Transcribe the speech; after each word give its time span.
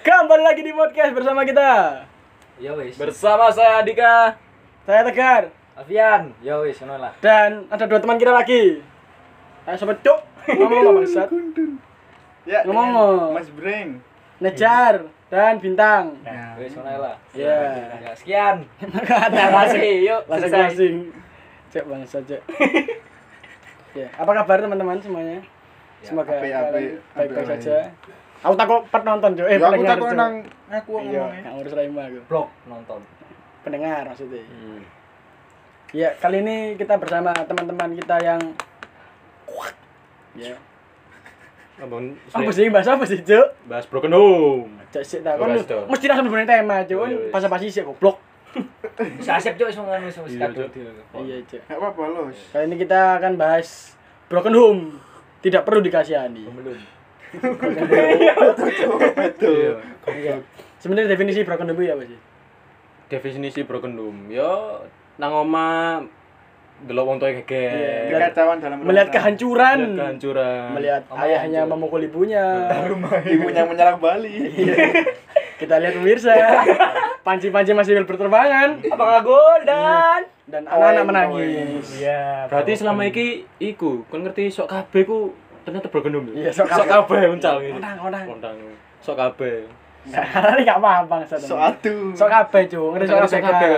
Kembali 0.00 0.40
lagi 0.40 0.64
di 0.64 0.72
podcast 0.72 1.12
bersama 1.12 1.44
kita. 1.44 2.02
Ya 2.56 2.72
wis. 2.72 2.96
Bersama 2.96 3.52
saya 3.52 3.84
Dika. 3.84 4.32
Saya 4.88 5.04
Tegar 5.04 5.52
Alfian. 5.76 6.32
Ya 6.40 6.56
wis 6.60 6.80
ngono 6.80 6.96
lah. 6.96 7.12
dan 7.20 7.68
ada 7.68 7.84
dua 7.84 8.00
teman 8.00 8.16
kita 8.16 8.32
lagi. 8.32 8.80
Ayo 9.68 9.76
sobat 9.76 10.00
cuk, 10.00 10.18
ngomong 10.48 10.80
lo 10.80 10.90
bangsat. 10.96 11.28
Ya, 12.48 12.64
Ngomong 12.64 12.88
dengan 12.88 12.96
lo. 12.96 13.36
Mas 13.36 13.48
Breng. 13.52 14.00
Nejar 14.40 15.04
dan 15.28 15.60
Bintang. 15.60 16.16
Ya 16.24 16.56
wis 16.56 16.72
ngono 16.72 16.90
lah. 16.96 17.16
Ya. 17.36 17.60
Ya 18.00 18.12
sekian. 18.16 18.56
Terima 18.80 19.50
kasih. 19.68 19.92
Yuk, 20.08 20.20
selesai. 20.24 20.48
closing. 20.48 20.96
Cek 21.70 21.84
bangsat 21.84 22.22
cek. 22.24 22.42
Ya, 23.90 24.06
apa 24.14 24.30
kabar 24.30 24.62
teman-teman 24.62 25.02
semuanya? 25.02 25.42
Semoga 25.98 26.30
ape, 26.30 26.46
kalian 26.46 27.02
baik-baik 27.10 27.58
saja. 27.58 27.90
Aku 28.40 28.54
takut 28.54 28.80
penonton 28.88 29.30
cuk, 29.34 29.44
eh 29.44 29.52
Ya, 29.52 29.60
aku 29.60 29.74
pendengar. 29.74 29.92
takut 29.92 30.06
Cuk. 30.06 30.16
nang 30.16 30.34
aku 30.70 30.90
Iya, 30.96 31.00
ngomongnya. 31.20 31.40
nggak 31.40 31.52
ngurus 31.52 31.72
Raima 31.74 32.02
aku. 32.02 32.18
Blog 32.26 32.48
nonton. 32.64 33.00
Pendengar 33.60 34.02
maksudnya. 34.06 34.42
Ya, 35.90 36.08
kali 36.16 36.36
ini 36.40 36.56
kita 36.74 36.94
bersama 36.96 37.34
teman-teman 37.36 37.92
kita 37.94 38.16
yang 38.18 38.40
Ya. 40.32 40.54
Abang 41.76 42.12
Apa 42.30 42.50
sih 42.50 42.68
bahasa 42.68 42.94
apa 42.94 43.02
sih, 43.02 43.18
Cuk? 43.18 43.46
bahas 43.66 43.84
broken 43.84 44.12
home. 44.12 44.72
Cek 44.88 45.02
sik 45.02 45.20
ta. 45.20 45.34
Kon 45.34 45.48
bahas 45.50 45.64
dong. 45.64 45.84
mesti 45.88 46.06
langsung 46.06 46.28
bener 46.28 46.46
tema, 46.46 46.76
Cuk. 46.82 47.02
Iya, 47.02 47.16
wis. 47.18 47.32
Bahasa 47.32 47.48
basi 47.48 47.66
sik 47.66 47.84
goblok. 47.84 48.20
Bisa 49.18 49.36
asep 49.36 49.54
cuk 49.54 49.70
semua 49.70 49.96
ngono 49.96 50.06
wis 50.06 50.16
Iya, 50.28 50.40
kadung. 50.46 50.68
Cuk. 50.68 51.20
Iya, 51.20 51.36
Cuk. 51.42 51.60
Enggak 51.62 51.78
apa-apa, 51.78 52.02
Los. 52.06 52.38
Kali 52.48 52.64
ini 52.64 52.76
kita 52.78 53.00
akan 53.18 53.32
bahas 53.34 53.68
broken 54.26 54.54
home. 54.54 54.82
Tidak 55.40 55.60
perlu 55.60 55.80
dikasihani. 55.80 56.44
Belum. 56.46 56.78
Betul. 59.14 59.78
Iya. 60.10 60.34
Sebenarnya 60.80 61.08
definisi 61.12 61.44
broken 61.44 61.70
home 61.70 61.82
itu 61.82 61.92
apa 61.92 62.04
sih? 62.08 62.18
Definisi 63.10 63.60
broken 63.62 63.94
home. 63.94 64.30
Yo 64.32 64.82
nang 65.20 65.32
oma 65.36 66.00
delok 66.80 67.04
wong 67.04 67.16
tuwa 67.20 67.28
Iya. 67.30 67.44
geger. 67.44 68.08
Kekacauan 68.08 68.56
dalam 68.58 68.76
Melihat 68.82 69.08
kehancuran. 69.12 69.78
Melihat 69.78 70.00
kehancuran. 70.00 70.68
Melihat 70.74 71.02
ayahnya 71.12 71.60
memukul 71.68 72.00
ibunya. 72.00 72.66
tangga. 72.66 73.20
Ibunya 73.28 73.62
menyerang 73.68 74.00
Bali. 74.00 74.48
Kita 75.60 75.76
lihat 75.76 75.92
pemirsa. 75.92 76.32
Panci-panci 77.20 77.76
masih 77.76 78.00
berterbangan 78.08 78.80
Apakah 78.80 79.20
gol 79.20 79.60
dan 79.68 80.24
dan 80.48 80.64
anak-anak 80.64 81.04
menangis. 81.04 82.00
Iya. 82.00 82.48
Berarti 82.48 82.72
selama 82.74 83.04
iki 83.06 83.44
iku 83.60 84.08
kon 84.08 84.24
ngerti 84.24 84.48
sok 84.48 84.72
kabeh 84.72 85.04
ku 85.04 85.36
ternyata 85.62 85.88
home. 85.88 86.28
Iya, 86.32 86.50
sok 86.50 86.66
sok 86.68 86.86
kabeh 86.86 87.20
uncal 87.28 87.56
ngene. 87.58 87.76
Ondang, 87.76 87.96
ondang. 88.00 88.24
Ondang. 88.28 88.56
Sok 89.00 89.16
kabeh. 89.16 89.64
Karena 90.34 90.56
ini 90.56 90.62
gak 90.64 90.80
paham 90.80 91.04
bang. 91.06 91.22
So 91.28 91.56
atu. 91.56 91.94
Sok 92.16 92.28
kabeh, 92.28 92.62
Cuk. 92.66 92.88
Ngerti 92.96 93.06
sok 93.06 93.28
Sok 93.28 93.42
kabeh. 93.42 93.70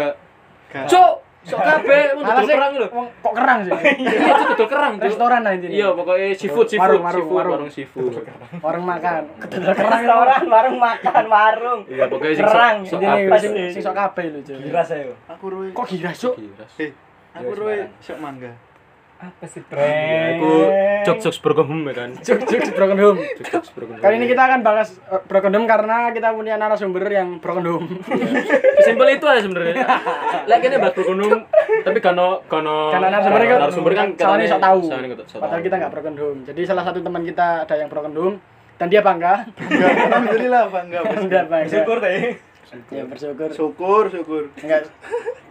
Cuk, 0.86 1.12
sok 1.42 1.58
kabeh 1.58 2.02
dodol 2.14 2.46
sih, 2.46 2.54
kerang 2.54 2.72
lho. 2.78 2.86
wong 2.88 3.06
kok 3.18 3.34
kerang 3.34 3.58
sih? 3.66 3.72
Iya, 4.02 4.14
itu 4.30 4.44
dodol 4.54 4.68
kerang. 4.70 4.92
Restoran 5.02 5.40
lah 5.42 5.52
intinya. 5.52 5.74
Iya, 5.74 5.88
pokoknya 5.92 6.26
seafood, 6.38 6.66
seafood, 6.70 6.86
Warung, 6.86 7.02
warung, 7.02 7.18
seafood, 7.18 7.34
warung. 7.34 7.52
warung 7.52 7.70
seafood. 7.70 8.12
Warung 8.62 8.86
makan. 8.86 9.22
Kedel 9.42 9.62
kerang. 9.74 10.00
restoran 10.00 10.42
warung 10.46 10.78
makan 10.78 11.24
warung. 11.26 11.80
Iya, 11.90 12.04
pokoknya 12.06 12.34
sing 12.38 12.46
Kerang, 12.46 12.76
sok- 12.86 12.90
sok 12.94 13.00
kabeh. 13.02 13.38
sing 13.74 13.82
sok 13.82 13.96
kabeh 13.98 14.24
lho, 14.30 14.40
Cuk. 14.40 14.56
Kira 14.62 14.82
saya. 14.86 15.10
Aku 15.28 15.44
roe. 15.50 15.68
Kok 15.74 15.86
giras, 15.90 16.16
Cuk? 16.16 16.34
Giras. 16.38 16.72
Eh, 16.78 16.90
aku 17.34 17.50
sembarang. 17.52 17.90
sok 17.98 18.18
mangga. 18.22 18.52
Apa 19.22 19.46
sih 19.46 19.62
Ya, 19.70 20.34
aku 20.34 20.50
jokes-jokes 21.06 21.38
broken 21.38 21.66
home 21.70 21.84
ya 21.86 21.94
kan. 21.94 22.10
Cuk, 22.26 22.42
cuk, 22.42 22.74
broken 22.74 22.98
home. 22.98 23.18
Jokes-jokes 23.38 23.70
broken 23.70 23.94
home. 23.94 24.02
Kali 24.02 24.14
ini 24.18 24.26
kita 24.26 24.42
akan 24.50 24.60
bahas 24.66 24.98
eh, 24.98 25.22
broken 25.30 25.54
home 25.54 25.66
karena 25.70 26.10
kita 26.10 26.34
punya 26.34 26.58
narasumber 26.58 27.06
yang 27.06 27.38
broken 27.38 27.64
home. 27.70 27.86
Simpel 28.82 29.14
itu 29.14 29.22
aja 29.30 29.46
sebenarnya. 29.46 29.86
Lah 30.50 30.58
kene 30.58 30.82
bahas 30.82 30.94
broken 30.98 31.18
home, 31.22 31.38
tapi 31.86 31.98
kano 32.02 32.42
kano 32.50 32.90
Karena 32.90 33.08
narasumber 33.14 33.40
kan 33.46 33.58
narasumber 33.62 33.92
kan 33.94 34.08
soalnya 34.18 34.46
sok 34.50 34.60
tahu. 34.60 34.80
Padahal 35.38 35.62
kita 35.62 35.74
nggak 35.78 35.92
broken 35.94 36.14
home. 36.18 36.38
Jadi 36.42 36.60
salah 36.66 36.82
satu 36.82 36.98
teman 36.98 37.22
kita 37.22 37.62
ada 37.62 37.74
yang 37.78 37.86
broken 37.86 38.14
home 38.18 38.36
dan 38.82 38.90
dia 38.90 39.06
bangga. 39.06 39.46
Alhamdulillah 39.54 40.66
bangga. 40.66 40.98
Enggak 41.14 41.44
bangga. 41.46 41.70
Syukur 41.70 42.02
deh. 42.02 42.51
Ya 42.90 43.04
bersyukur. 43.04 43.48
Syukur, 43.52 44.04
syukur. 44.08 44.42
Enggak. 44.60 44.88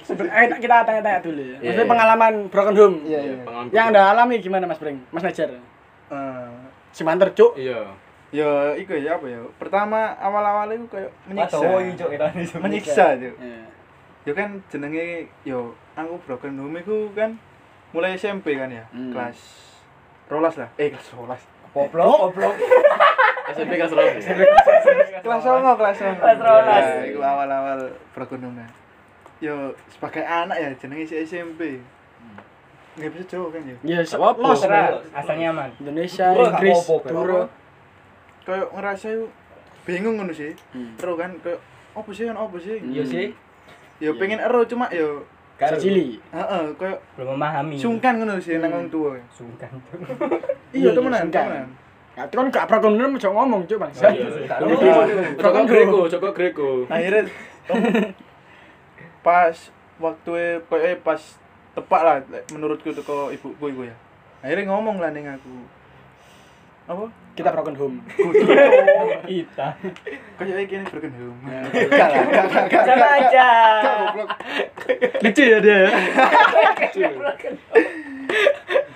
Sebe- 0.01 0.29
eh, 0.29 0.47
kita 0.57 0.81
tanya-tanya 0.81 1.19
dulu 1.21 1.41
ya. 1.41 1.57
Maksudnya 1.61 1.85
iya. 1.85 1.91
pengalaman 1.93 2.33
broken 2.49 2.75
home. 2.75 2.97
Iya, 3.05 3.19
iya. 3.21 3.35
Pengalaman 3.45 3.69
Yang 3.69 3.85
Anda 3.93 4.01
alami 4.09 4.35
gimana 4.41 4.65
Mas 4.65 4.79
Breng? 4.81 4.97
Mas 5.13 5.23
Najar. 5.23 5.49
Eh, 5.53 6.51
Si 6.91 7.01
Manter, 7.07 7.31
Cuk. 7.31 7.55
Iya. 7.55 7.87
ya 8.31 8.71
iku 8.79 8.95
ya 8.95 9.19
apa 9.19 9.27
ya? 9.27 9.43
Pertama 9.59 10.15
awal-awal 10.15 10.71
itu 10.71 10.87
kayak 10.87 11.11
menyiksa. 11.27 11.59
Waduh, 11.59 11.95
cuk 11.99 12.09
kita 12.15 12.25
ini. 12.31 12.43
Menyiksa, 12.63 13.05
Cuk. 13.19 13.35
Iya. 13.43 13.63
Ya 14.21 14.33
kan 14.37 14.49
jenenge 14.71 15.27
yo 15.43 15.75
aku 15.99 16.15
broken 16.23 16.55
home 16.55 16.79
iku 16.79 17.11
kan 17.11 17.35
mulai 17.91 18.15
SMP 18.15 18.55
kan 18.55 18.71
ya. 18.71 18.87
Hmm. 18.95 19.11
Kelas 19.11 19.39
rolas 20.31 20.55
lah. 20.55 20.69
Eh, 20.79 20.91
kelas 20.95 21.11
rolas. 21.11 21.43
Goblok, 21.75 22.31
goblok. 22.31 22.55
SMP 23.47 23.71
kelas 23.73 23.91
berapa? 23.91 24.19
kelas 25.19 25.41
songo 25.41 25.71
kelas 25.75 25.95
songo 25.95 26.17
Kelas 26.17 26.39
rolas. 26.39 26.85
Ya, 26.85 27.03
iku 27.05 27.19
awal-awal 27.19 27.79
bergunungan 28.13 28.69
yo 29.37 29.55
sebagai 29.87 30.21
anak 30.21 30.53
ya 30.55 30.69
jenenge 30.75 31.01
si 31.03 31.15
SMP 31.19 31.81
nggak 32.91 33.09
bisa 33.09 33.23
jauh 33.27 33.49
kan 33.49 33.63
ya 33.63 33.75
Ya, 33.81 33.99
Terserah, 34.03 34.35
Bro. 34.35 34.99
asal 35.15 35.35
nyaman. 35.35 35.69
Indonesia, 35.79 36.25
Inggris. 36.29 36.79
Turo. 36.85 37.47
kayak 38.41 38.67
ngerasa 38.69 39.07
yuk 39.11 39.29
bingung 39.81 40.17
ngono 40.17 40.29
sih 40.29 40.53
Hmm. 40.71 40.93
terus 40.93 41.15
kan 41.15 41.31
kayak 41.39 41.57
apa 41.91 42.09
sih 42.09 42.23
kan 42.23 42.35
apa 42.35 42.57
sih 42.57 42.77
Iya 42.79 43.03
sih. 43.03 43.27
yo 43.97 44.11
Iya. 44.11 44.19
pengen 44.19 44.39
ero 44.39 44.61
cuma 44.63 44.85
yo 44.89 45.25
Karo. 45.55 45.77
Sicili. 45.77 46.17
heeh 46.27 46.63
kayak 46.73 46.97
Belum 47.15 47.33
memahami. 47.33 47.77
sungkan 47.77 48.13
ngono 48.17 48.37
sih 48.37 48.57
nang 48.57 48.69
Hmm. 48.69 48.77
wong 48.77 48.87
tua 48.89 49.13
Sungkan. 49.31 49.71
iya 50.69 50.81
Iya, 50.83 50.89
temenan 50.91 51.29
temenan 51.29 51.67
Ya, 52.21 52.29
itu 52.29 52.35
kan 52.37 52.47
gak 52.49 52.69
broken 52.69 52.93
home, 52.95 53.17
cok 53.17 53.33
ngomong, 53.33 53.61
Cuk, 53.65 53.81
Bang. 53.81 53.89
Oh, 53.89 54.13
iya. 54.13 54.29
Cokok 55.33 55.63
Greko, 55.65 55.99
cokok 56.05 56.31
Greko. 56.37 56.69
akhirnya 56.85 57.25
pas 59.21 59.57
waktu 59.97 60.31
kayak 60.63 61.01
pas 61.01 61.21
tepat 61.71 62.01
lah 62.01 62.17
menurutku 62.51 62.89
tuh 62.91 63.01
kok 63.01 63.29
ibuku 63.31 63.65
ibu 63.69 63.81
ya 63.85 63.95
akhirnya 64.41 64.69
ngomong 64.69 64.97
lah 64.97 65.09
ning 65.09 65.25
aku 65.25 65.65
apa 66.83 67.05
Kita 67.31 67.47
broken 67.47 67.71
home. 67.73 67.97
Kita. 69.23 69.67
kayak 70.35 70.67
gini 70.67 70.83
broken 70.83 71.13
home 71.15 71.39
Ya. 71.47 71.63
Gak 71.87 72.07
lah, 72.11 72.21
gak, 72.35 72.45
gak, 72.49 72.65
gak, 72.67 72.83
Sama 72.83 73.07
aja. 73.07 73.47
Lucu 75.23 75.43
ya 75.47 75.57
dia. 75.57 75.79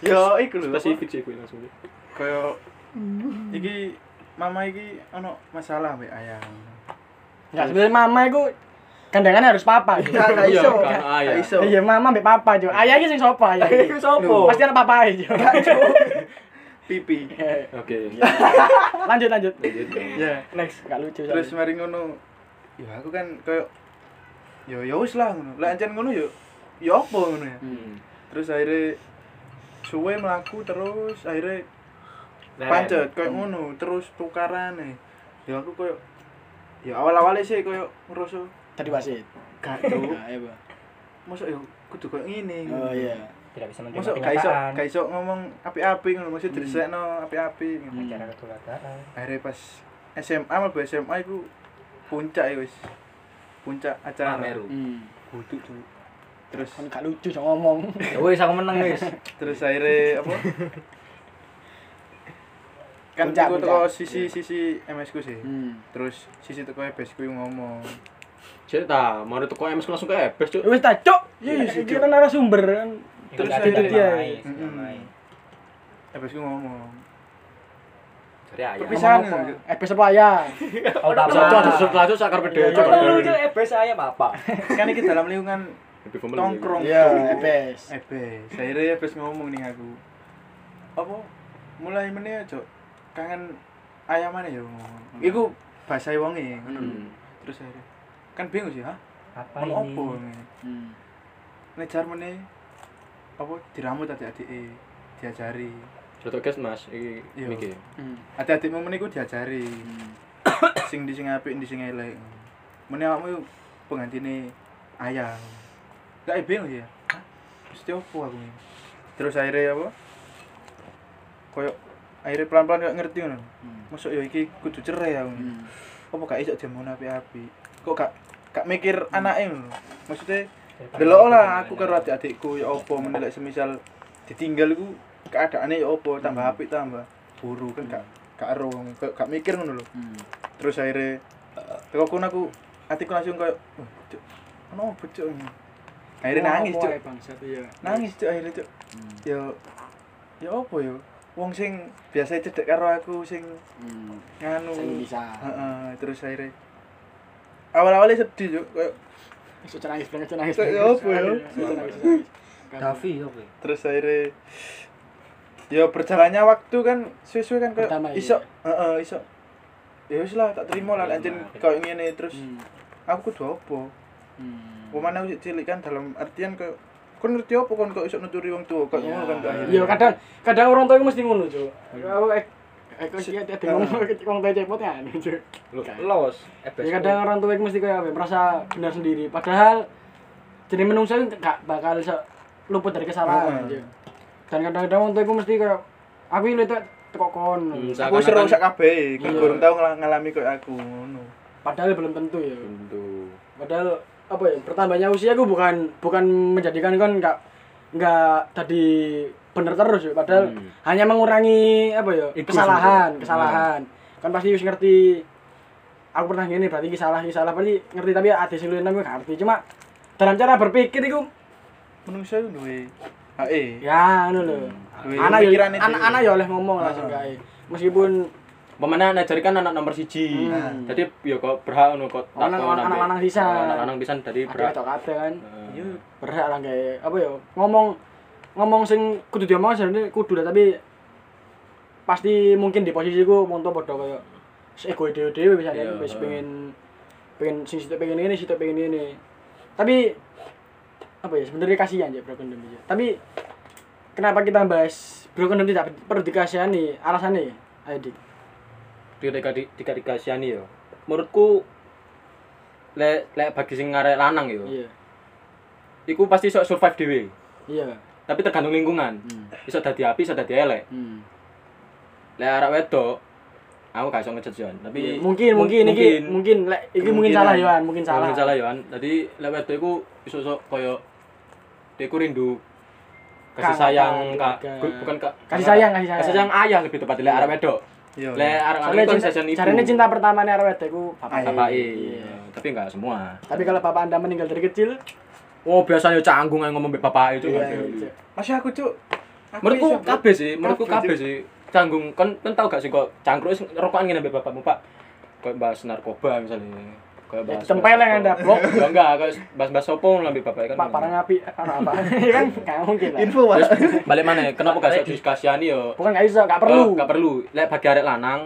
yo 0.04 0.36
iku 0.38 0.56
lho 0.60 0.68
Spesifik 0.74 1.08
sih 1.08 1.20
gue 1.22 1.34
langsung. 1.34 1.64
kayak 2.12 2.60
iki 3.52 3.96
mama 4.36 4.64
iki 4.64 5.00
ono 5.10 5.36
masalah 5.50 5.94
mbek 5.94 6.10
ayah 6.10 6.40
Enggak 7.52 7.66
sebenarnya 7.68 7.94
mama 7.94 8.20
itu 8.26 8.42
gandengannya 9.08 9.50
harus 9.50 9.64
papa. 9.64 9.96
Cuk. 9.98 10.12
gak 10.12 10.28
gak 10.30 10.44
Iya, 10.46 10.60
iso 10.60 10.72
kan, 10.74 10.84
gak 10.84 11.04
ayah. 11.08 11.32
gak 11.32 11.40
iso 11.40 11.58
Iya, 11.62 11.80
mama 11.80 12.08
mbek 12.10 12.26
papa, 12.26 12.52
Cuk. 12.58 12.68
Ayah 12.70 12.96
iki 12.96 13.08
sing 13.08 13.16
sapa 13.16 13.48
ayah? 13.56 13.64
iki? 13.66 13.88
Iku 13.88 13.98
sopo? 13.98 14.36
Pasti 14.46 14.62
anak 14.62 14.76
papa 14.76 14.96
Cuk. 15.08 15.30
pipi 16.86 17.26
Oke. 17.74 17.96
Lanjut, 19.06 19.30
lanjut. 19.30 19.54
Lanjut. 19.56 19.88
ya 20.16 20.38
Next, 20.52 20.84
gak 20.84 21.00
lucu. 21.00 21.24
terus 21.24 21.48
mari 21.52 21.74
ngono 21.74 22.14
ya 22.76 22.92
aku 22.94 23.08
kan 23.10 23.26
kayak 23.42 23.66
yo 24.68 24.84
ya 24.84 24.94
wis 24.94 25.16
lah 25.16 25.32
ngono 25.32 25.56
lah 25.56 25.72
ancen 25.72 25.96
ngono 25.96 26.12
yo 26.12 26.28
yo 26.78 27.00
apa 27.00 27.16
ngono 27.16 27.46
ya 27.46 27.58
Hmm. 27.58 27.96
terus 28.30 28.52
akhirnya 28.52 29.00
suwe 29.82 30.14
melaku 30.14 30.60
terus 30.62 31.18
akhirnya. 31.24 31.64
Pancet 32.58 33.08
kayak 33.12 33.30
ngono 33.30 33.76
terus 33.76 34.08
tukaran 34.14 34.76
nih 34.76 34.94
ya 35.46 35.56
aku 35.56 35.72
kayak 35.74 35.98
ya 36.82 36.94
awal 36.94 37.12
awalnya 37.14 37.42
sih 37.42 37.60
kayak 37.60 37.84
ngerasa 38.08 38.40
Tadi 38.74 38.90
wasit. 38.90 39.24
gak 39.58 39.80
tuh 39.88 40.04
masa 41.26 41.44
ya 41.44 41.58
kudu 41.88 42.06
kayak 42.08 42.26
gini 42.26 42.68
Oh 42.68 42.92
iya. 42.92 43.16
Tidak 43.52 43.66
bisa 43.66 43.82
menerima 43.82 44.04
gak 44.20 44.36
iso 44.36 44.46
kenyataan. 44.46 44.72
gak 44.74 44.86
iso 44.86 45.02
ngomong 45.06 45.40
api-api 45.64 46.10
ngono 46.14 46.30
mesti 46.30 46.48
Hmm. 46.48 46.56
diresekno 46.56 47.02
api-api 47.24 47.70
gitu. 47.80 47.90
Hmm. 47.90 48.06
Acara 48.06 48.26
ketulataan. 48.30 48.98
akhirnya 49.12 49.40
pas 49.42 49.58
SMA 50.16 50.46
malah 50.54 50.84
SMA 50.84 51.16
iku 51.18 51.38
puncak 52.06 52.46
ya 52.46 52.58
wis 52.58 52.74
puncak 53.62 53.96
acara 54.00 54.38
Pameru. 54.38 54.64
Hmm. 54.66 55.08
kudu 55.28 55.56
tuh 55.58 55.80
terus 56.48 56.70
Kan 56.70 56.86
gak 56.90 57.02
lucu 57.02 57.28
sok 57.30 57.42
ngomong. 57.42 57.90
Ya 57.98 58.20
wis 58.20 58.38
aku 58.38 58.54
menang 58.54 58.78
wis. 58.78 59.02
terus 59.40 59.60
akhirnya 59.60 60.20
apa 60.20 60.36
kan 63.16 63.32
aku 63.32 63.56
teko 63.58 63.88
sisi 63.88 64.28
sisi 64.28 64.60
MS 64.84 65.10
ku 65.10 65.20
sih 65.20 65.40
Hmm. 65.40 65.80
terus 65.90 66.28
sisi 66.40 66.62
teko 66.62 66.84
EBS 66.84 67.16
ku 67.16 67.24
ngomong 67.24 67.80
Cerita, 68.66 69.22
mau 69.22 69.38
itu 69.38 69.54
kok 69.54 69.70
MS 69.70 69.86
langsung 69.86 70.10
ke 70.10 70.18
EBS, 70.18 70.50
Cuk. 70.50 70.62
Wis 70.66 70.82
ta, 70.82 70.90
Cuk. 70.98 71.22
Iya, 71.38 71.54
Iya, 71.54 71.66
sih, 71.70 71.82
iki 71.86 71.94
Cuk. 71.94 72.02
kan 72.02 72.10
narasumber 72.10 72.62
kan. 72.66 72.90
Terus 73.38 73.50
ada 73.54 73.70
dia-. 73.70 74.42
EBS 76.12 76.34
ku 76.34 76.42
ngomong 76.42 76.90
Dari 78.56 78.64
ayah. 78.64 78.82
Perpisahan. 78.82 79.20
Ngomong 79.22 79.42
apa? 79.70 80.08
Ya? 80.10 80.32
Oh, 81.04 81.12
Cocok 81.14 81.50
cocok 81.52 81.90
cocok 81.92 82.18
sakar 82.18 82.40
beda 82.42 82.62
tuh 83.22 83.36
eh 83.36 83.66
saya 83.68 83.94
apa? 83.94 84.28
Kan 84.74 84.86
iki 84.90 85.02
dalam 85.04 85.30
lingkungan 85.30 85.62
nongkrong. 86.26 86.82
Iya, 86.82 87.06
Cuk. 87.06 87.34
ebes. 87.38 87.80
Ebes. 87.92 88.50
Akhirnya 88.50 88.96
Ebes 88.96 89.14
ngomong 89.14 89.54
nih 89.54 89.62
aku. 89.62 89.88
Apa? 90.96 91.16
Mulai 91.78 92.10
meneh 92.10 92.42
aja 92.42 92.58
kangen 93.16 93.56
ayam 94.06 94.36
mana 94.36 94.52
ya 94.52 94.60
ngomong. 94.62 95.24
Iku 95.24 95.50
bahasa 95.88 96.12
wonge 96.20 96.60
ngono. 96.62 96.80
Hmm. 96.84 97.08
Terus 97.48 97.64
akhirnya 97.64 97.84
kan 98.36 98.46
bingung 98.52 98.74
sih, 98.76 98.84
ha? 98.84 98.94
Apa 99.34 99.64
ini? 99.64 99.72
opo? 99.72 100.20
Hmm. 100.62 100.92
Ngejar 101.80 102.04
meneh 102.04 102.36
apa 103.40 103.54
diramu 103.72 104.04
adik-adik 104.04 104.48
diajari. 105.20 105.72
Cocok 106.20 106.42
guys 106.42 106.58
Mas, 106.60 106.82
iki 106.92 107.24
Iya. 107.40 107.48
iki. 107.56 107.72
Hmm. 107.96 108.20
Adik-adikmu 108.36 108.84
meneh 108.84 109.00
iku 109.00 109.08
diajari. 109.08 109.64
Hmm. 109.64 110.12
sing 110.92 111.08
di 111.08 111.16
sing 111.16 111.32
apik, 111.32 111.56
di 111.56 111.66
sing 111.66 111.80
elek. 111.82 112.14
Meneh 112.92 113.08
awakmu 113.08 113.42
penggantine 113.88 114.52
ayah. 115.00 115.34
Gak 116.28 116.44
bingung 116.50 116.70
ya. 116.70 116.86
Hah? 117.14 117.22
Mesti 117.72 117.92
opo 117.94 118.26
aku 118.28 118.36
ini? 118.38 118.52
Terus 119.16 119.38
akhirnya 119.38 119.78
apa? 119.78 119.88
Koyo 121.56 121.72
akhirnya 122.26 122.50
pelan-pelan 122.50 122.82
gak 122.90 122.98
ngerti. 122.98 123.20
Hmm. 123.22 123.40
Masuk 123.94 124.10
ya 124.12 124.22
iki 124.26 124.50
kudu 124.66 124.82
cerai 124.82 125.22
aku. 125.22 125.30
Hmm. 125.30 125.64
Apa 126.10 126.24
gak 126.34 126.42
iso 126.42 126.58
jamun 126.58 126.90
api-api? 126.90 127.46
Kok 127.86 127.94
gak 127.94 128.12
gak 128.52 128.66
mikir 128.66 129.06
anake 129.14 129.46
ngono. 129.48 129.70
Maksudnya 130.10 130.50
delok 131.00 131.32
lah 131.32 131.64
aku 131.64 131.80
karo 131.80 131.96
adik-adikku 131.96 132.60
ya 132.60 132.68
opo 132.68 133.00
menilai 133.00 133.32
semisal 133.32 133.80
ditinggal 134.28 134.76
iku 134.76 134.92
keadaannya 135.32 135.80
ya 135.80 135.88
opo 135.88 136.20
tambah 136.20 136.44
Hmm. 136.44 136.52
apik 136.52 136.68
tambah 136.68 137.06
buru 137.40 137.72
kan 137.72 137.88
gak 137.88 138.04
gak 138.36 138.50
ero 138.60 138.68
gak, 139.00 139.30
mikir 139.32 139.56
ngono 139.56 139.80
lho. 139.80 139.86
Hmm. 139.96 140.20
terus 140.60 140.76
akhirnya 140.76 141.24
teko 141.88 142.04
kono 142.12 142.28
aku 142.28 142.44
hatiku 142.92 143.16
langsung 143.16 143.40
kayak 143.40 143.56
wah 143.80 143.88
cuk 144.12 144.22
ono 144.76 144.92
cuk 145.00 145.28
ini 145.32 145.48
akhirnya 146.20 146.44
nangis 146.44 146.74
cuk 146.76 146.92
bangsat 147.08 147.38
iya. 147.40 147.64
nangis 147.80 148.12
cuk 148.20 148.28
akhirnya 148.28 148.52
cuk 148.52 148.68
Hmm. 148.96 149.16
ya 149.28 149.40
ya 150.44 150.50
apa 150.52 150.76
ya 150.84 150.96
wong 151.36 151.52
sing 151.52 151.92
biasa 152.10 152.40
cedek 152.40 152.64
karo 152.66 152.88
aku 152.90 153.22
sing 153.22 153.44
Hmm. 153.78 154.16
nganu 154.40 154.72
Sing 154.72 154.90
bisa. 155.00 155.20
Heeh, 155.36 155.92
terus 156.00 156.20
akhirnya 156.20 156.52
awal-awalnya 157.72 158.24
sedih 158.24 158.48
cuk 158.56 158.66
kayak 158.74 158.94
Iso 159.66 159.82
nangis 159.82 160.08
banget, 160.14 160.30
nangis. 160.32 160.56
Ya 160.62 160.86
iso 160.86 161.02
nangis. 161.74 161.98
Davi 162.76 163.12
ya? 163.18 163.28
terus 163.60 163.82
akhirnya 163.82 164.30
ya 165.66 165.84
berjalannya 165.90 166.42
waktu 166.44 166.78
kan 166.80 166.98
sesuai 167.24 167.60
kan 167.60 167.72
kayak 167.74 167.90
iya. 167.90 168.12
iso 168.14 168.36
heeh 168.62 168.94
iso 169.02 169.18
ya 170.06 170.22
wis 170.22 170.38
lah 170.38 170.54
tak 170.54 170.70
terima 170.70 170.94
lah 170.94 171.10
anjen 171.10 171.34
kayak 171.58 171.82
ngene 171.82 172.14
terus 172.14 172.36
Hmm. 172.36 172.62
aku 173.08 173.32
kudu 173.32 173.56
apa 173.56 173.80
Hmm. 174.36 174.92
Pemana 174.92 175.24
aku 175.24 175.32
cilik 175.40 175.64
kan 175.64 175.80
dalam 175.80 176.12
artian 176.14 176.54
ke 176.54 176.68
kon 177.26 177.34
ngerti 177.34 177.54
apa 177.58 177.74
kon 177.74 177.90
kok 177.90 178.06
iso 178.06 178.22
nuturi 178.22 178.54
wong 178.54 178.70
tua 178.70 178.86
kok 178.86 179.02
ngono 179.02 179.26
kan. 179.26 179.66
Iya, 179.66 179.82
kadang 179.90 180.14
kadang 180.46 180.68
orang 180.70 180.86
tua 180.86 181.02
itu 181.02 181.06
mesti 181.10 181.22
ngono, 181.26 181.50
Cuk. 181.50 181.70
Aku 181.98 182.26
ek 182.30 182.46
ek 183.02 183.08
kok 183.10 183.20
iki 183.20 183.38
ada 183.42 183.66
ngomong 183.74 183.90
wong 184.06 184.38
tua 184.40 184.54
cepot 184.54 184.78
ya, 184.78 184.94
Cuk. 185.10 185.40
Los. 186.06 186.38
Eh 186.62 186.70
Ya 186.86 187.02
kadang 187.02 187.18
orang 187.26 187.38
tua 187.42 187.58
itu 187.58 187.66
mesti 187.66 187.82
kayak 187.82 188.06
apa, 188.06 188.14
merasa 188.14 188.40
benar 188.70 188.94
sendiri. 188.94 189.26
Padahal 189.34 189.90
jadi 190.70 190.84
menungso 190.86 191.18
itu 191.18 191.34
gak 191.42 191.66
bakal 191.66 191.98
luput 192.70 192.94
dari 192.94 193.10
kesalahan. 193.10 193.66
Dan 193.66 194.62
kadang-kadang 194.62 195.02
orang 195.02 195.14
tua 195.18 195.24
itu 195.26 195.34
mesti 195.34 195.54
kayak 195.58 195.80
aku 196.30 196.46
ini 196.46 196.64
tuh 196.70 196.78
teko 197.10 197.28
kon. 197.34 197.62
Hmm, 197.74 197.90
Aku 197.90 198.22
seru 198.22 198.46
sak 198.46 198.62
kabeh, 198.62 199.18
kan 199.18 199.34
Iya. 199.34 199.58
tau 199.58 199.74
ngala- 199.74 199.98
ngalami 199.98 200.30
kayak 200.30 200.62
aku 200.62 200.78
ngono. 200.78 201.26
Padahal 201.66 201.98
belum 201.98 202.14
tentu 202.14 202.38
ya. 202.38 202.54
Tentu. 202.54 203.34
Padahal 203.58 203.98
apa 204.26 204.44
ya 204.44 204.58
bertambahnya 204.60 205.08
usia 205.10 205.32
aku 205.32 205.46
bukan 205.46 205.94
bukan 206.00 206.24
menjadikan 206.54 206.96
kon 206.96 207.20
nggak 207.20 207.38
nggak 207.94 208.40
tadi 208.52 208.86
bener 209.54 209.74
terus 209.74 210.02
ya 210.04 210.12
padahal 210.12 210.52
Hmm. 210.52 210.68
hanya 210.84 211.06
mengurangi 211.06 211.94
apa 211.94 212.10
ya 212.12 212.28
kesalahan 212.36 213.16
kesalahan. 213.18 213.82
Kan 214.20 214.30
pasti 214.30 214.52
harus 214.52 214.62
ngerti 214.62 215.22
aku 216.12 216.26
pernah 216.28 216.46
gini 216.46 216.66
berarti 216.66 216.88
ini 216.88 216.98
salah 216.98 217.22
ini 217.22 217.30
salah. 217.30 217.54
Pasti 217.54 217.80
ngerti 217.94 218.12
tapi 218.12 218.28
ada 218.30 218.52
luwih 218.52 218.82
nang 218.82 218.92
gue 218.92 219.02
ngerti. 219.02 219.34
Cuma 219.38 219.64
dalam 220.16 220.36
cara 220.36 220.58
berpikir 220.58 221.02
itu 221.02 221.22
Menungso 222.04 222.38
iku 222.38 222.50
duwe 222.52 222.86
HE. 223.38 223.80
ya 223.80 224.28
anu 224.28 224.44
lho. 224.44 224.58
Duwe 225.02 225.16
anak 225.18 225.40
ya 225.40 225.48
pikiran 225.48 225.70
itu. 225.72 225.82
anak 225.82 226.02
anak 226.04 226.20
ya 226.22 226.32
oleh 226.34 226.46
ngomong 226.46 226.78
langsung 226.82 227.08
Ah. 227.08 227.22
kae 227.22 227.34
meskipun 227.66 228.10
Pemana 228.76 229.12
ngajari 229.12 229.40
kan 229.40 229.56
anak 229.56 229.72
nomor 229.72 229.92
siji. 229.92 230.52
Hmm. 230.52 230.84
Jadi 230.86 231.08
ya 231.24 231.38
kok 231.38 231.64
berhak 231.64 231.96
ngono 231.96 232.06
kok 232.08 232.28
Anak- 232.36 232.60
takon 232.60 232.76
anak 232.78 233.00
lanang 233.00 233.20
sisan. 233.20 233.48
Anak 233.66 233.78
lanang 233.82 233.98
pisan 233.98 234.20
dari 234.20 234.44
berhak. 234.44 234.76
atau 234.76 234.84
kata 234.84 235.14
kan. 235.16 235.34
Iya. 235.72 235.84
berhak 236.20 236.48
lah 236.48 236.60
kayak 236.60 237.04
apa 237.04 237.16
ya 237.18 237.28
ngomong 237.54 237.92
ngomong 238.56 238.88
sing 238.88 239.20
kudu 239.28 239.44
diomong 239.46 239.76
sebenarnya 239.76 240.08
kudu 240.08 240.40
lah 240.40 240.48
tapi 240.48 240.72
pasti 242.06 242.56
mungkin 242.56 242.84
di 242.84 242.92
posisiku 242.92 243.44
monto 243.44 243.70
podo 243.70 244.00
kayak 244.00 244.24
ego 244.88 245.04
dewe 245.10 245.30
dewe 245.32 245.54
bisa 245.56 245.76
Iya, 245.76 246.00
wis 246.00 246.16
heeh. 246.16 246.22
pengen 246.22 246.48
pengen 247.36 247.56
sing 247.64 247.84
situ 247.84 247.92
pengen 247.96 248.16
ini 248.18 248.32
situ 248.32 248.56
pengen 248.56 248.88
ini 248.88 249.12
tapi 249.76 250.16
apa 251.20 251.34
ya 251.34 251.44
sebenarnya 251.44 251.76
kasihan 251.76 252.08
ya 252.10 252.24
broken 252.24 252.48
home 252.48 252.64
aja 252.66 252.80
tapi 252.88 253.20
kenapa 254.14 254.40
kita 254.42 254.64
bahas 254.64 255.28
broken 255.34 255.60
home 255.60 255.68
tidak 255.68 255.92
perlu 256.08 256.24
dikasihani 256.24 256.96
alasannya 257.02 257.52
ya 257.52 257.54
ayo 257.92 258.16
di 259.18 259.30
ketika 259.32 259.92
dikasihani 259.92 260.54
yo. 260.54 260.64
Menurutku 261.06 261.64
lek 262.96 263.28
lek 263.34 263.52
bagi 263.52 263.74
sing 263.74 263.92
ngarek 263.92 264.16
lanang 264.16 264.48
yo. 264.48 264.64
iya 264.66 264.88
Iku 266.06 266.26
pasti 266.26 266.48
iso 266.48 266.62
survive 266.62 266.96
dhewe. 266.96 267.22
iya 267.68 267.90
Tapi 268.26 268.42
tergantung 268.42 268.74
lingkungan. 268.74 269.18
hmm. 269.20 269.54
Iso 269.66 269.78
dadi 269.80 270.02
api, 270.02 270.22
iso 270.22 270.34
dadi 270.34 270.54
elek. 270.54 270.86
Hmm. 270.90 271.22
Lek 272.38 272.52
arek 272.52 272.72
wedok 272.74 273.22
aku 273.96 274.12
gak 274.12 274.22
iso 274.22 274.32
ngejudge 274.34 274.68
tapi 274.84 274.98
Iya, 275.00 275.24
mungkin 275.24 275.52
mungkin 275.56 275.84
mung- 275.88 275.96
iki 275.96 276.10
mungkin 276.22 276.58
lek 276.68 276.92
iki 276.92 277.08
mungkin 277.08 277.32
Kemungkinan. 277.32 277.40
salah 277.40 277.56
Yohan 277.56 277.82
mungkin 277.88 278.04
salah 278.04 278.28
Mungkin 278.28 278.36
salah 278.36 278.54
Yohan. 278.54 278.78
Jadi 278.92 279.12
lek 279.40 279.50
wedok 279.50 279.74
iku 279.74 279.92
iso 280.24 280.38
iso 280.44 280.54
koyo 280.68 281.00
dia 281.96 282.12
ku 282.12 282.20
rindu 282.20 282.60
kasih 283.56 283.72
sayang 283.72 284.36
kak 284.36 284.60
bukan 285.00 285.16
kak 285.16 285.32
kasih 285.48 285.64
sayang 285.66 285.96
kasih 285.96 286.06
sayang 286.06 286.20
kasih 286.20 286.34
sayang 286.36 286.52
ayah 286.52 286.80
lebih 286.84 287.00
tepat 287.00 287.24
lek 287.24 287.32
arek 287.34 287.50
wedok 287.56 287.78
Iya. 288.16 288.32
lek 288.32 288.60
arek 288.64 288.80
Soalnya 288.80 289.04
lanang 289.04 289.20
kan 289.20 289.32
cinta, 289.44 289.64
ibu 289.68 289.82
cinta 289.84 290.06
pertamanya 290.08 290.52
arwah 290.56 290.72
itu 290.72 291.02
bapak. 291.20 291.40
Bapak 291.52 291.68
Iya. 291.76 292.32
tapi 292.56 292.68
enggak 292.72 292.88
semua 292.88 293.36
Tapi 293.44 293.62
kalau 293.68 293.80
bapak 293.84 294.02
anda 294.08 294.18
meninggal 294.18 294.48
dari 294.48 294.64
kecil, 294.64 294.96
oh 295.68 295.84
biasanya 295.84 296.24
canggung 296.24 296.64
ngomong 296.64 296.96
mbek 296.96 297.04
bapak 297.04 297.44
itu 297.44 297.52
iya, 297.52 297.68
iya. 297.76 298.10
Masih 298.40 298.56
aku 298.56 298.72
cuk. 298.72 298.96
Menurutku 299.60 300.04
kabeh 300.04 300.34
sih 300.36 300.52
menurutku 300.56 300.88
Kabeh, 300.88 301.16
sih 301.16 301.44
canggung 301.76 302.16
kan 302.16 302.32
kan 302.40 302.56
tau 302.56 302.72
gak 302.72 302.80
sih 302.80 302.88
kok 302.88 303.12
cangkruk 303.28 303.52
rokokan 303.76 304.08
ngene 304.08 304.24
mbek 304.24 304.40
bapakmu 304.40 304.64
pak 304.64 304.80
kayak 305.44 305.60
bahas 305.60 305.84
narkoba 305.84 306.40
misalnya 306.40 306.72
kayak 307.26 307.42
Ya, 307.42 307.48
bahas 307.48 307.62
ditempeleng 307.62 308.12
Anda, 308.16 308.32
blok. 308.44 308.60
ya 308.62 308.86
enggak 308.86 309.10
kayak 309.18 309.34
bahas-bahas 309.54 309.86
sopo 309.86 310.10
lah 310.20 310.30
mbek 310.30 310.44
bapak 310.44 310.62
kan 310.68 310.76
Pak 310.78 310.90
parang 310.90 311.12
api, 311.16 311.36
parang 311.58 311.76
apa? 311.82 311.92
kan 312.36 312.46
nggak 312.52 312.78
mungkin 312.84 313.10
lah. 313.12 313.20
Info. 313.20 313.42
Terus 313.50 313.70
balik 314.04 314.24
mana 314.24 314.42
kenapa 314.54 314.78
gak 314.80 314.92
iso 315.02 315.12
dikasihani 315.12 315.66
yo 315.68 315.82
Bukan 315.94 316.10
nggak 316.14 316.26
bisa, 316.26 316.40
nggak 316.44 316.60
perlu. 316.62 316.80
Oh, 316.80 316.88
nggak 316.94 317.10
perlu. 317.10 317.32
Lek 317.52 317.68
bagi 317.68 317.88
arek 317.88 318.06
lanang, 318.06 318.40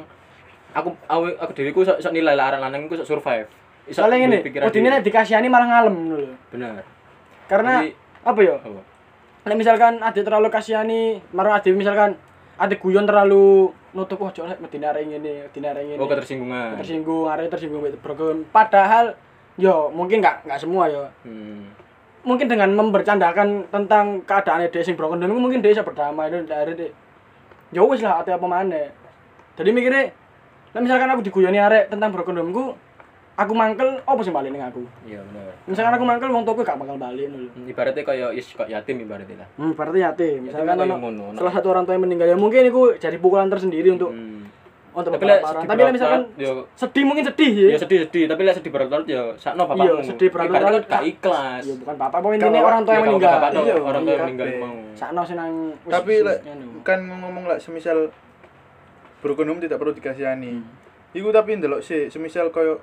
aku 0.71 0.89
aku, 1.05 1.23
aku 1.37 1.51
diriku 1.53 1.79
sok 1.83 1.97
sok 1.99 2.13
nilai 2.13 2.33
lah 2.33 2.45
arek 2.49 2.59
lanang 2.59 2.81
iku 2.85 2.95
sok 2.97 3.09
survive. 3.09 3.47
Iso 3.85 3.99
Soalnya 3.99 4.17
ini, 4.21 4.37
oh 4.61 4.69
ini 4.69 4.85
dhewe. 4.85 5.01
dikasihani 5.01 5.47
malah 5.49 5.67
ngalem 5.67 5.95
dulu. 6.07 6.27
bener. 6.49 6.85
Karena 7.49 7.81
Jadi, 7.81 7.89
apa 8.21 8.39
ya? 8.39 8.55
apa? 8.55 8.81
Nek 9.39 9.57
misalkan 9.57 9.93
ada 9.97 10.21
terlalu 10.21 10.47
kasihani, 10.47 11.01
marang 11.31 11.57
ada 11.57 11.69
misalkan 11.73 12.13
ada 12.59 12.75
guyon 12.75 13.07
terlalu 13.07 13.71
nutup 13.95 14.19
wah 14.19 14.35
cok 14.35 14.59
medine 14.59 14.85
arek 14.85 15.03
ngene, 15.07 15.47
medine 15.47 15.67
arek 15.71 15.83
ngene. 15.87 15.99
Oh 16.03 16.07
ketersinggungan. 16.11 16.75
tersinggung, 16.83 17.25
arek 17.31 17.47
tersinggung 17.47 17.83
itu 17.87 17.99
broken. 18.03 18.43
Padahal 18.51 19.15
yo 19.55 19.87
mungkin 19.95 20.19
nggak 20.19 20.43
nggak 20.43 20.59
semua 20.59 20.91
yo. 20.91 21.07
Hmm. 21.23 21.71
mungkin 22.19 22.51
dengan 22.51 22.75
membercandakan 22.75 23.71
tentang 23.71 24.27
keadaan 24.27 24.67
dia 24.67 24.83
sing 24.83 24.99
broken 24.99 25.23
down 25.23 25.39
mungkin 25.39 25.63
dia 25.63 25.71
bisa 25.71 25.87
berdamai 25.87 26.27
dan 26.27 26.43
dari 26.43 26.75
dia 26.75 26.91
ya 27.71 27.85
wis 27.85 28.03
lah 28.03 28.19
atau 28.19 28.35
apa 28.35 28.43
mana 28.43 28.91
jadi 29.55 29.69
mikirnya 29.71 30.11
nah 30.75 30.83
misalkan 30.83 31.09
aku 31.09 31.23
diguyoni 31.25 31.57
arek 31.57 31.87
tentang 31.89 32.11
broken 32.11 32.37
down 32.37 32.51
ku 32.51 32.75
aku 33.39 33.53
mangkel 33.53 34.03
apa 34.03 34.19
sih 34.19 34.29
balik 34.29 34.49
ning 34.49 34.59
aku 34.61 34.83
Iya 35.03 35.23
bener. 35.23 35.55
misalkan 35.63 35.93
aku 35.93 36.03
mangkel 36.03 36.27
wong 36.27 36.43
tuaku 36.43 36.61
gak 36.61 36.75
bakal 36.75 36.95
balik 36.95 37.25
dulu 37.25 37.47
Hmm, 37.49 37.65
Ibaratnya 37.65 38.03
kayak 38.03 38.29
is 38.33 38.47
kok 38.49 38.67
yatim 38.67 38.99
ibaratnya 38.99 39.35
lah. 39.37 39.47
hmm 39.55 39.71
berarti 39.73 39.99
yatim 40.01 40.37
misalkan 40.43 40.75
Yatim 40.75 40.99
ono 40.99 41.25
salah 41.33 41.53
satu 41.53 41.67
orang 41.69 41.83
tua 41.83 41.93
yang 41.93 42.03
meninggal 42.03 42.27
ya 42.27 42.35
mungkin 42.35 42.61
itu 42.61 42.81
jadi 42.97 43.15
pukulan 43.15 43.47
tersendiri 43.47 43.89
untuk 43.89 44.11
Hmm. 44.11 44.43
untuk 44.91 45.13
Tapi 45.13 45.21
sedih 45.23 45.63
tapi 45.63 45.79
lah 45.79 45.91
misalkan 45.93 46.21
yo 46.35 46.51
sedih 46.73 47.03
mungkin 47.03 47.23
sedih 47.23 47.51
ya 47.53 47.67
ya 47.69 47.79
sedih-sedih, 47.79 48.25
tapi 48.25 48.41
lek 48.41 48.53
sedih 48.53 48.69
berat-berat 48.69 49.05
ya 49.05 49.21
sakno 49.37 49.63
bapakmu. 49.63 49.85
Iya, 49.85 50.03
sedih. 50.03 50.27
Ibaratnya 50.27 50.59
kan 50.59 50.83
gak 50.83 51.03
ikhlas. 51.05 51.61
ya 51.63 51.73
bukan 51.77 51.95
bapak 51.95 52.17
pokoknya 52.19 52.41
Kalau- 52.41 52.65
orang 52.65 52.81
tua 52.81 52.91
yang 52.91 52.99
Ya, 52.99 53.05
kalau 53.05 53.13
meninggal 53.13 53.31
bapak 53.31 53.49
Iya, 53.53 53.75
orang 53.79 54.01
tua 54.01 54.11
yang 54.11 54.17
iya, 54.17 54.25
meninggal 54.25 54.47
mau. 54.59 54.75
sakno 54.91 55.21
senang 55.23 55.53
Tapi 55.85 56.13
kan 56.81 56.99
ngomong 57.05 57.45
lah 57.45 57.57
semisal 57.57 57.97
broken 59.19 59.47
home 59.47 59.61
tidak 59.61 59.77
perlu 59.77 59.93
dikasihani. 59.93 60.51
Hmm. 60.53 60.65
Iku 61.11 61.29
tapi 61.29 61.49
ndelok 61.53 61.81
sih, 61.81 62.07
semisal 62.07 62.49
koyo 62.49 62.81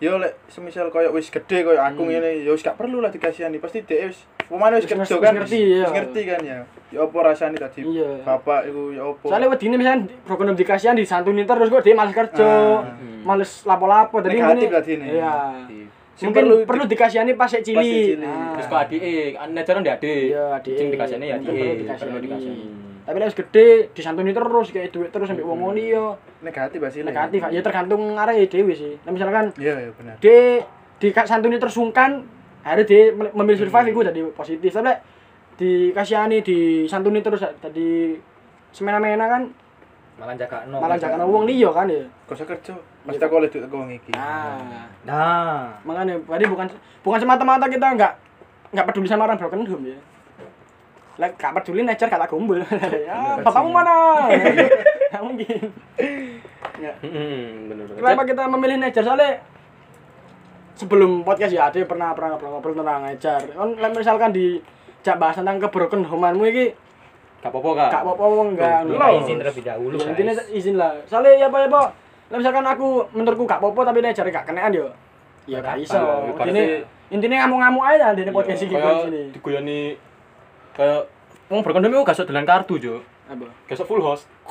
yo 0.00 0.16
lek 0.16 0.32
semisal 0.48 0.88
koyo 0.88 1.12
wis 1.12 1.28
gede 1.28 1.60
koyo 1.60 1.76
aku 1.76 2.02
Hmm. 2.02 2.10
ngene 2.10 2.40
yo 2.40 2.52
wis 2.52 2.64
gak 2.64 2.74
perlu 2.74 2.98
lah 2.98 3.08
dikasihani. 3.08 3.60
Pasti 3.60 3.84
dhek 3.84 4.08
wis 4.08 4.18
pemane 4.42 4.76
wis 4.76 4.84
kerja 4.84 4.96
ngerti- 4.98 5.20
kan. 5.20 5.32
wis 5.32 5.40
ngerti, 5.44 5.58
iya. 5.60 5.82
wis 5.82 5.92
ngerti 5.92 6.20
kan 6.24 6.40
ya. 6.40 6.58
Ya 6.90 7.00
apa 7.04 7.18
rasane 7.22 7.54
tadi 7.54 7.80
Iya. 7.84 8.10
bapak 8.24 8.60
iku 8.66 8.82
ya 8.90 9.02
apa. 9.06 9.24
Soalnya 9.26 9.48
wedine 9.48 9.76
broken 10.24 10.46
home 10.48 10.56
dikasihan 10.56 10.96
disantuni 10.96 11.44
terus 11.44 11.68
kok 11.68 11.84
dia 11.84 11.94
males 11.94 12.10
kerja, 12.10 12.48
Ah. 12.80 12.96
males 13.22 13.50
lapo-lapo. 13.62 14.18
Jadi 14.18 14.34
Negatif 14.34 14.56
ini- 14.58 14.70
berarti 14.72 14.90
ini. 14.96 15.06
Iya. 15.12 15.32
Sing 16.16 16.28
Mungkin 16.28 16.42
perlu 16.42 16.54
perlu, 16.68 16.84
di- 16.84 16.92
dikasihani 16.92 17.32
pas 17.32 17.48
sik 17.48 17.62
cilik. 17.62 18.20
Nah. 18.20 18.52
Terus 18.52 18.66
kok 18.66 18.76
adik, 18.78 19.00
nejaran 19.48 19.80
di 19.80 19.88
adik. 19.90 20.24
Iya, 20.28 20.44
adik. 20.54 20.76
Sing 20.76 20.88
dikasihane 20.90 21.24
ya 21.26 21.36
adik. 21.36 21.48
perlu 21.48 21.76
dikasihani. 21.78 22.20
dikasihani. 22.20 22.64
Tapi 23.00 23.16
lek 23.16 23.26
wis 23.26 23.38
gede 23.38 23.66
disantuni 23.90 24.30
terus 24.30 24.68
kayak 24.68 24.90
duit 24.90 25.08
terus 25.08 25.26
sampai 25.26 25.40
wong 25.42 25.58
ngono 25.58 25.80
yo 25.80 26.04
negatif 26.40 26.78
hasilnya. 26.78 27.10
negatif. 27.10 27.40
Ya 27.46 27.60
tergantung 27.60 28.02
arek 28.14 28.48
dhewe 28.48 28.72
sih. 28.72 28.96
Nah, 29.00 29.10
misalkan 29.10 29.52
Iya, 29.54 29.74
iya 29.78 29.90
benar. 29.92 30.14
dia 30.18 30.64
disantuni 30.96 31.56
tersungkan 31.56 32.24
akhirnya 32.60 32.84
dia 32.84 33.02
mem- 33.10 33.32
memilih 33.34 33.60
survive 33.62 33.88
itu 33.90 34.00
jadi 34.02 34.20
positif 34.30 34.70
tapi 34.70 34.92
dikasihani 35.56 36.40
disantuni 36.40 37.20
terus 37.20 37.40
jadi 37.40 38.16
semena-mena 38.70 39.26
kan 39.26 39.42
Malah 40.16 40.36
jaga 40.36 40.68
no. 40.68 40.76
malah 40.76 40.96
jangan 40.96 41.24
wong 41.24 41.44
liya 41.44 41.68
kan 41.70 41.88
ya 41.88 42.04
usah 42.26 42.44
kerja. 42.44 42.76
Pasti 43.00 43.16
aku 43.18 43.34
oleh 43.34 43.48
duit 43.48 43.64
aku 43.64 43.72
wong 43.74 43.88
iki. 43.90 44.12
nah 44.12 44.84
Nah. 45.02 45.72
makanya 45.80 46.20
berarti 46.20 46.44
bukan 46.44 46.66
bukan 47.00 47.18
semata-mata 47.18 47.64
kita 47.64 47.86
nggak 47.90 48.12
nggak 48.70 48.84
peduli 48.86 49.08
sama 49.08 49.24
orang 49.24 49.40
broken 49.40 49.64
home 49.64 49.88
ya 49.88 49.98
Lek 51.16 51.36
gak 51.36 51.52
peduli 51.52 51.80
nature 51.80 52.08
kata 52.08 52.24
gombol. 52.24 52.60
ya, 53.08 53.36
bapakmu 53.40 53.72
mana? 53.72 54.24
Nggak 55.20 55.28
mungkin. 55.28 55.60
Nggak. 56.80 56.96
Hmm, 57.04 57.68
bener 57.68 57.84
bener. 57.84 58.00
Kenapa 58.00 58.22
kita 58.24 58.42
memilih 58.48 58.76
nature? 58.80 59.04
Soalnya 59.04 59.44
sebelum 60.72 61.20
podcast 61.20 61.52
ya 61.52 61.68
ada 61.68 61.76
pernah 61.84 62.16
pernah 62.16 62.40
ngobrol 62.40 62.72
tentang 62.72 63.04
nature. 63.04 63.44
Kan 63.52 63.90
misalkan 63.92 64.32
di 64.32 64.64
jak 65.04 65.20
bahas 65.20 65.36
tentang 65.36 65.60
kebroken 65.60 66.08
home-anmu 66.08 66.48
iki 66.48 66.72
Gak 67.40 67.48
apa-apa 67.48 67.70
kak. 67.72 67.88
gak 67.90 68.02
apa-apa 68.04 68.24
enggak. 68.46 68.78
Kita 68.84 69.06
izin 69.16 69.36
terlebih 69.40 69.64
dahulu, 69.64 69.96
Ya, 69.96 70.12
intinya 70.12 70.32
izin 70.52 70.76
lah. 70.76 70.92
Soalnya 71.08 71.32
ya 71.40 71.46
apa 71.48 71.56
ya, 71.56 71.68
Pak? 71.68 71.86
Misalkan 72.30 72.64
aku 72.64 72.88
menurutku 73.12 73.44
gak 73.48 73.60
apa-apa 73.60 73.80
tapi 73.88 73.98
nature 74.00 74.28
gak 74.28 74.44
kenaan 74.44 74.72
yo. 74.72 74.88
Ya 75.48 75.60
gak 75.60 75.80
iso. 75.80 75.96
Ya, 75.96 76.32
Intine 76.36 76.64
intine 77.08 77.34
ngamuk-ngamuk 77.40 77.84
aja 77.84 78.12
di 78.12 78.28
podcast 78.28 78.60
iki 78.60 78.76
kayak 78.76 79.08
sini. 79.08 79.22
diguyoni 79.32 79.80
kayak 80.72 81.08
wong 81.48 81.60
berkondom 81.64 81.90
itu 81.90 82.00
gak 82.04 82.24
dolan 82.24 82.44
kartu 82.44 82.76
jo. 82.76 82.96
Apa? 83.30 83.46
Iso 83.70 83.86
full 83.86 84.02
host. 84.02 84.26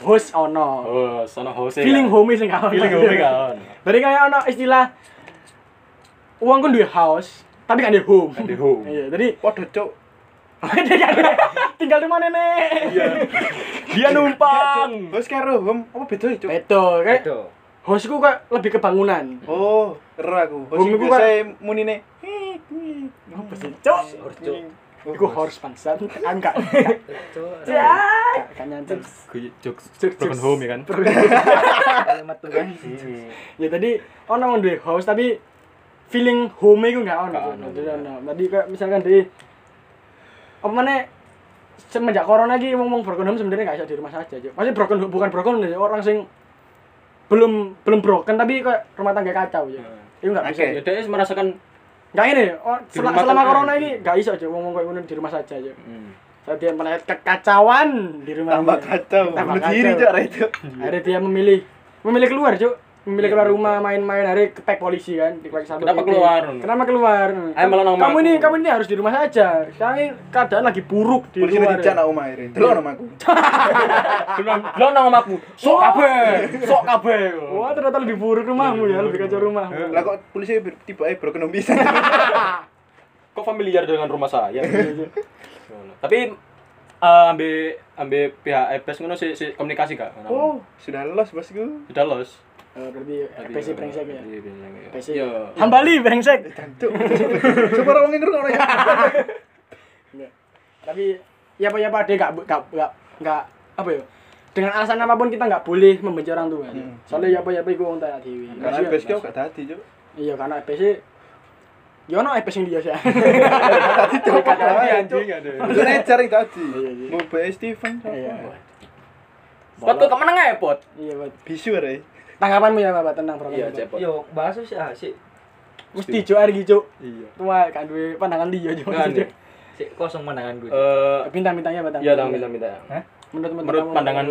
Host 0.00 0.32
ono. 0.32 0.68
Oh, 0.80 1.20
sono 1.28 1.52
host. 1.52 1.76
Feeling 1.76 2.08
homey 2.08 2.32
sing 2.34 2.48
ono. 2.48 2.72
Feeling 2.72 2.88
home 2.90 3.14
kan. 3.14 3.54
Berarti 3.84 4.00
kayak 4.00 4.20
ono 4.26 4.38
istilah 4.48 4.84
uang 6.40 6.58
kan 6.58 6.72
duwe 6.72 6.88
house, 6.88 7.44
tapi 7.66 7.84
kan 7.84 7.92
di 7.92 8.00
home. 8.00 8.32
Di 8.34 8.56
home. 8.56 8.88
Iya, 8.88 9.12
jadi 9.12 9.36
Waduh, 9.38 9.66
cuk. 9.68 9.90
tinggal 11.80 12.00
di 12.00 12.08
mana 12.08 12.28
nenek? 12.28 12.92
Iya. 12.92 13.06
Dia 13.92 14.08
numpang. 14.10 15.12
Bos 15.12 15.28
karo 15.28 15.60
home 15.60 15.84
apa 15.86 16.04
beda 16.06 16.26
ya, 16.28 16.36
cuk? 16.38 16.48
Betul, 16.48 16.94
kayak 17.04 17.20
Itu. 17.20 17.38
hostku 17.84 18.16
kayak 18.18 18.48
lebih 18.48 18.70
ke 18.72 18.78
bangunan. 18.80 19.24
Oh, 19.44 20.00
ero 20.16 20.34
aku. 20.34 20.58
Iku 20.80 20.96
biasa 20.96 21.24
kan- 21.44 21.56
munine. 21.60 22.00
Apa 23.30 23.52
sih, 23.54 23.68
Cok? 23.78 24.00
Orjo. 24.22 24.52
Iku 25.00 25.26
horse 25.32 25.56
pansan, 25.56 25.96
angka. 26.20 26.52
Ya, 27.64 27.88
kan 28.52 28.68
nyantai. 28.68 29.00
Jokes 29.64 29.88
Jokes, 29.96 30.20
broken 30.20 30.40
home 30.44 30.60
ya 30.60 30.68
kan. 30.76 30.80
Kalimat 30.84 32.38
Tuhan. 32.44 32.66
Ya 33.60 33.68
tadi 33.72 33.96
ono 34.28 34.44
yang 34.44 34.60
duwe 34.60 34.76
house 34.84 35.08
tapi 35.08 35.40
feeling 36.12 36.52
home 36.60 36.84
iku 36.92 37.00
gak 37.00 37.32
ono. 37.32 37.56
Jadi. 37.72 37.88
Tadi 38.28 38.44
kayak 38.52 38.66
misalkan 38.68 39.00
di 39.00 39.24
apa 40.60 40.68
mana 40.68 41.08
semenjak 41.88 42.28
corona 42.28 42.60
lagi 42.60 42.76
ngomong 42.76 43.00
broken 43.00 43.24
home 43.32 43.40
sebenarnya 43.40 43.72
gak 43.72 43.76
bisa 43.80 43.88
di 43.88 43.96
rumah 43.96 44.12
saja, 44.12 44.36
Cok. 44.36 44.52
Maksudnya 44.52 44.76
broken 44.76 44.96
bukan 45.08 45.28
broken 45.32 45.52
home 45.64 45.80
orang 45.80 46.04
sing 46.04 46.28
belum 47.32 47.78
belum 47.88 48.00
broken 48.04 48.36
tapi 48.36 48.60
kayak 48.60 48.92
rumah 49.00 49.16
tangga 49.16 49.32
kacau 49.32 49.64
ya. 49.72 49.80
Itu 50.20 50.28
gak 50.36 50.44
bisa. 50.52 50.76
Ya 50.76 50.80
dia 50.84 51.08
merasakan 51.08 51.56
Gak 52.10 52.26
ini, 52.26 52.44
oh, 52.66 52.78
sel- 52.90 53.06
selama 53.06 53.42
corona 53.46 53.72
ini 53.78 54.02
gak 54.02 54.18
iso 54.18 54.34
aja 54.34 54.46
ngomong 54.50 54.74
kayak 54.74 54.86
ngono 54.90 55.00
di 55.06 55.14
rumah 55.14 55.30
saja 55.30 55.54
aja. 55.54 55.70
hmm. 55.70 56.10
Saat 56.42 56.58
dia 56.58 56.72
melihat 56.74 57.06
kekacauan 57.06 57.88
di 58.26 58.32
rumah. 58.34 58.58
Tambah 58.58 58.78
kacau. 58.82 59.26
Tambah 59.30 59.56
diri, 59.70 59.94
kacau. 59.94 60.00
cuk, 60.00 60.08
arek 60.10 60.24
itu. 60.26 60.44
Akhirnya 60.80 61.00
dia 61.06 61.18
memilih 61.22 61.58
memilih 62.02 62.28
keluar, 62.32 62.52
Cuk. 62.56 62.74
Memilih 63.00 63.32
keluar 63.32 63.48
rumah 63.48 63.80
main-main 63.80 64.28
hari 64.28 64.52
kepek 64.52 64.76
polisi 64.76 65.16
kan, 65.16 65.32
di 65.40 65.48
satu 65.48 65.80
Kenapa 65.80 66.04
keluar? 66.04 66.52
Kenapa 66.60 66.82
keluar? 66.84 67.28
Ayo 67.56 67.66
nang 67.72 67.96
kamu 67.96 67.96
omahku. 67.96 68.20
ini 68.20 68.32
kamu 68.36 68.54
ini 68.60 68.68
harus 68.68 68.84
di 68.84 68.96
rumah 69.00 69.12
saja. 69.16 69.64
Sekarang 69.72 69.96
ini 69.96 70.08
keadaan 70.28 70.64
lagi 70.68 70.84
buruk 70.84 71.32
di 71.32 71.40
Polisi 71.40 71.56
luar. 71.56 71.80
dicak 71.80 71.96
nak 71.96 72.06
omah 72.12 72.24
akhirnya. 72.28 72.48
Delok 72.52 72.72
nama 72.76 72.90
aku. 72.92 73.04
Belum 74.36 74.58
belum 74.76 74.90
nang 74.92 75.04
omahku. 75.08 75.34
Sok 75.56 75.80
kabeh. 75.80 76.20
Sok 76.68 76.82
kabeh. 76.84 77.22
Wah, 77.56 77.72
ternyata 77.72 77.98
lebih 78.04 78.16
buruk 78.20 78.44
rumahmu 78.44 78.84
ya, 78.84 79.00
lebih 79.00 79.24
kacau 79.24 79.48
rumahmu. 79.48 79.96
Lah 79.96 80.02
kok 80.04 80.16
polisi 80.36 80.60
tiba 80.84 81.08
ae 81.08 81.16
broken 81.16 81.48
home 81.48 81.56
bisa. 81.56 81.72
Kok 83.30 83.46
familiar 83.46 83.86
dengan 83.86 84.10
rumah 84.10 84.26
saya? 84.26 84.58
Tapi 86.02 86.34
eh 87.00 87.24
ambil 87.32 87.78
ambil 87.96 88.22
pihak 88.44 88.66
EBS 88.76 89.00
ngono 89.00 89.16
si, 89.16 89.32
si 89.32 89.56
komunikasi 89.56 89.96
kak. 89.96 90.12
Oh, 90.28 90.60
sudah 90.76 91.06
lolos 91.08 91.32
bosku. 91.32 91.86
sudah 91.88 92.04
los. 92.04 92.49
Eh, 92.70 92.88
berarti 92.94 93.16
PC 93.50 93.68
brengsek 93.74 94.06
ya. 94.06 94.22
Iya, 94.22 94.38
brengsek 94.46 94.70
ya. 94.70 94.88
PC. 94.94 95.08
Iya. 95.18 95.28
Hambali 95.58 95.94
brengsek. 95.98 96.40
Cuk. 96.78 96.90
Coba 97.82 97.90
orang 97.98 98.10
ngenger 98.14 98.30
orang 98.30 98.52
ya. 98.54 98.64
Enggak. 100.14 100.30
Tapi 100.86 101.04
ya 101.58 101.66
apa 101.68 101.78
ya 101.82 101.88
apa 101.90 101.98
dia 102.06 102.16
nggak 102.16 102.30
nggak 102.46 102.60
nggak 102.72 102.90
nggak 103.20 103.42
apa 103.76 103.90
ya 103.92 104.02
dengan 104.50 104.70
alasan 104.74 104.98
apa 104.98 105.14
pun 105.14 105.30
kita 105.30 105.44
nggak 105.46 105.62
boleh 105.62 105.94
membenci 106.02 106.30
orang 106.34 106.50
tua. 106.50 106.66
Hmm. 106.66 106.94
Soalnya 107.06 107.28
ya 107.34 107.38
apa 107.42 107.50
ya 107.54 107.60
apa 107.62 107.70
itu 107.70 107.82
orang 107.86 108.00
tua 108.02 108.18
dewi. 108.18 108.46
Karena 108.58 108.88
bes 108.90 109.04
kau 109.06 109.18
gak 109.22 109.34
tadi, 109.34 109.60
cuk. 109.66 109.80
Iya 110.18 110.34
karena 110.34 110.58
EPC 110.58 110.82
Ya 112.10 112.18
ono 112.18 112.34
EPC 112.34 112.54
yang 112.58 112.66
dia 112.66 112.80
sih. 112.82 112.90
Tadi 114.02 114.16
cuk. 114.26 114.42
Tadi 114.42 114.62
Tadi 114.66 114.88
anjing 114.98 115.30
ada. 115.30 115.50
Itu 115.70 115.80
necar 115.86 116.18
yang 116.18 116.30
tadi. 116.34 116.64
Mau 117.06 117.22
bae 117.30 117.50
Steven. 117.54 117.94
Iya. 118.02 118.34
Pot 119.78 119.94
kok 119.96 120.10
ke 120.10 120.16
mana 120.18 120.30
nggak 120.34 120.48
ya 120.50 120.56
pot? 120.58 120.78
Iya, 120.98 121.12
buat 121.14 121.32
Bisu 121.46 121.70
arek. 121.78 122.02
Tanggapanmu 122.40 122.78
ya 122.80 122.90
Bapak 122.90 123.12
tentang 123.14 123.36
program 123.36 123.58
Iya, 123.60 123.66
cepot. 123.70 123.98
Yo, 124.00 124.24
bahas 124.32 124.56
sih 124.56 124.74
ah 124.74 124.90
sih. 124.90 125.12
Mesti 125.92 126.18
cuk 126.24 126.38
iki 126.50 126.62
cuk. 126.64 126.82
Iya. 126.98 127.28
Tua 127.36 127.68
kan 127.68 127.84
duwe 127.84 128.16
pandangan 128.16 128.48
dia 128.48 128.72
cuk. 128.72 128.88
Nih. 128.90 129.28
Sik 129.76 129.88
kosong 129.94 130.24
pandangan 130.24 130.56
gue. 130.58 130.70
Eh, 130.72 131.20
Bintang-bintangnya 131.30 131.84
Bapak. 131.84 132.00
iya 132.00 132.16
tang 132.16 132.32
minta 132.32 132.48
minta. 132.48 132.72
Hah? 132.88 133.02
Menurut 133.30 133.52
Menurut 133.62 133.84
pandangan 133.94 134.26